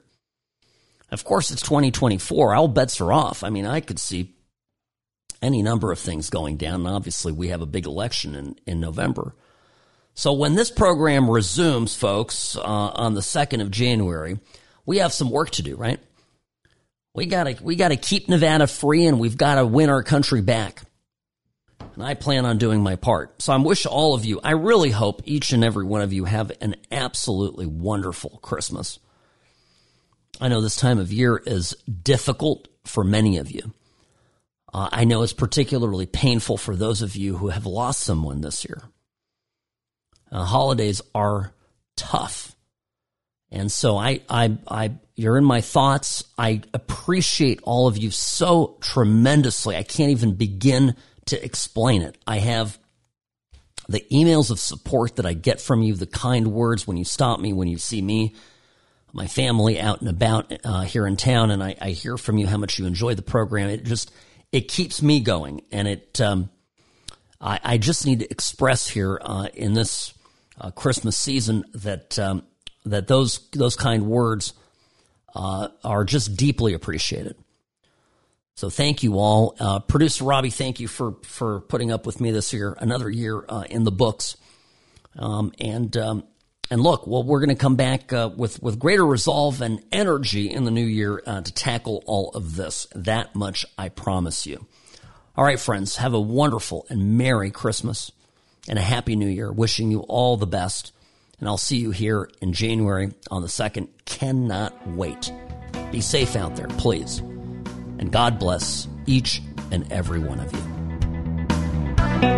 [1.11, 2.55] Of course, it's 2024.
[2.55, 3.43] All bets are off.
[3.43, 4.35] I mean, I could see
[5.41, 6.87] any number of things going down.
[6.87, 9.35] And obviously, we have a big election in, in November.
[10.13, 14.41] So when this program resumes, folks, uh, on the 2nd of January,
[14.85, 16.01] we have some work to do, right?
[17.15, 20.83] We gotta, we gotta keep Nevada free and we've gotta win our country back
[21.81, 23.43] and I plan on doing my part.
[23.43, 26.25] So I wish all of you, I really hope each and every one of you
[26.25, 28.99] have an absolutely wonderful Christmas.
[30.41, 33.73] I know this time of year is difficult for many of you.
[34.73, 38.65] Uh, I know it's particularly painful for those of you who have lost someone this
[38.65, 38.83] year.
[40.31, 41.53] Uh, holidays are
[41.97, 42.55] tough.
[43.51, 46.23] And so I, I, I, you're in my thoughts.
[46.37, 49.75] I appreciate all of you so tremendously.
[49.75, 50.95] I can't even begin
[51.29, 52.19] to explain it.
[52.27, 52.79] I have
[53.89, 57.41] the emails of support that I get from you, the kind words when you stop
[57.41, 58.35] me, when you see me,
[59.13, 62.47] my family out and about uh, here in town, and I, I, hear from you
[62.47, 63.71] how much you enjoy the program.
[63.71, 64.13] It just
[64.53, 66.51] it keeps me going, and it um,
[67.41, 70.13] I, I, just need to express here uh, in this
[70.61, 72.43] uh, Christmas season that um,
[72.85, 74.53] that those those kind words
[75.35, 77.37] uh, are just deeply appreciated.
[78.59, 80.51] So thank you all, uh, producer Robbie.
[80.51, 83.93] Thank you for for putting up with me this year, another year uh, in the
[83.93, 84.37] books.
[85.17, 86.25] Um, and um,
[86.69, 90.51] and look, well, we're going to come back uh, with with greater resolve and energy
[90.51, 92.89] in the new year uh, to tackle all of this.
[92.97, 94.67] That much I promise you.
[95.37, 98.11] All right, friends, have a wonderful and merry Christmas
[98.69, 99.53] and a happy New Year.
[99.53, 100.93] Wishing you all the best,
[101.39, 103.87] and I'll see you here in January on the second.
[104.05, 105.33] Cannot wait.
[105.93, 107.23] Be safe out there, please.
[107.99, 112.38] And God bless each and every one of you.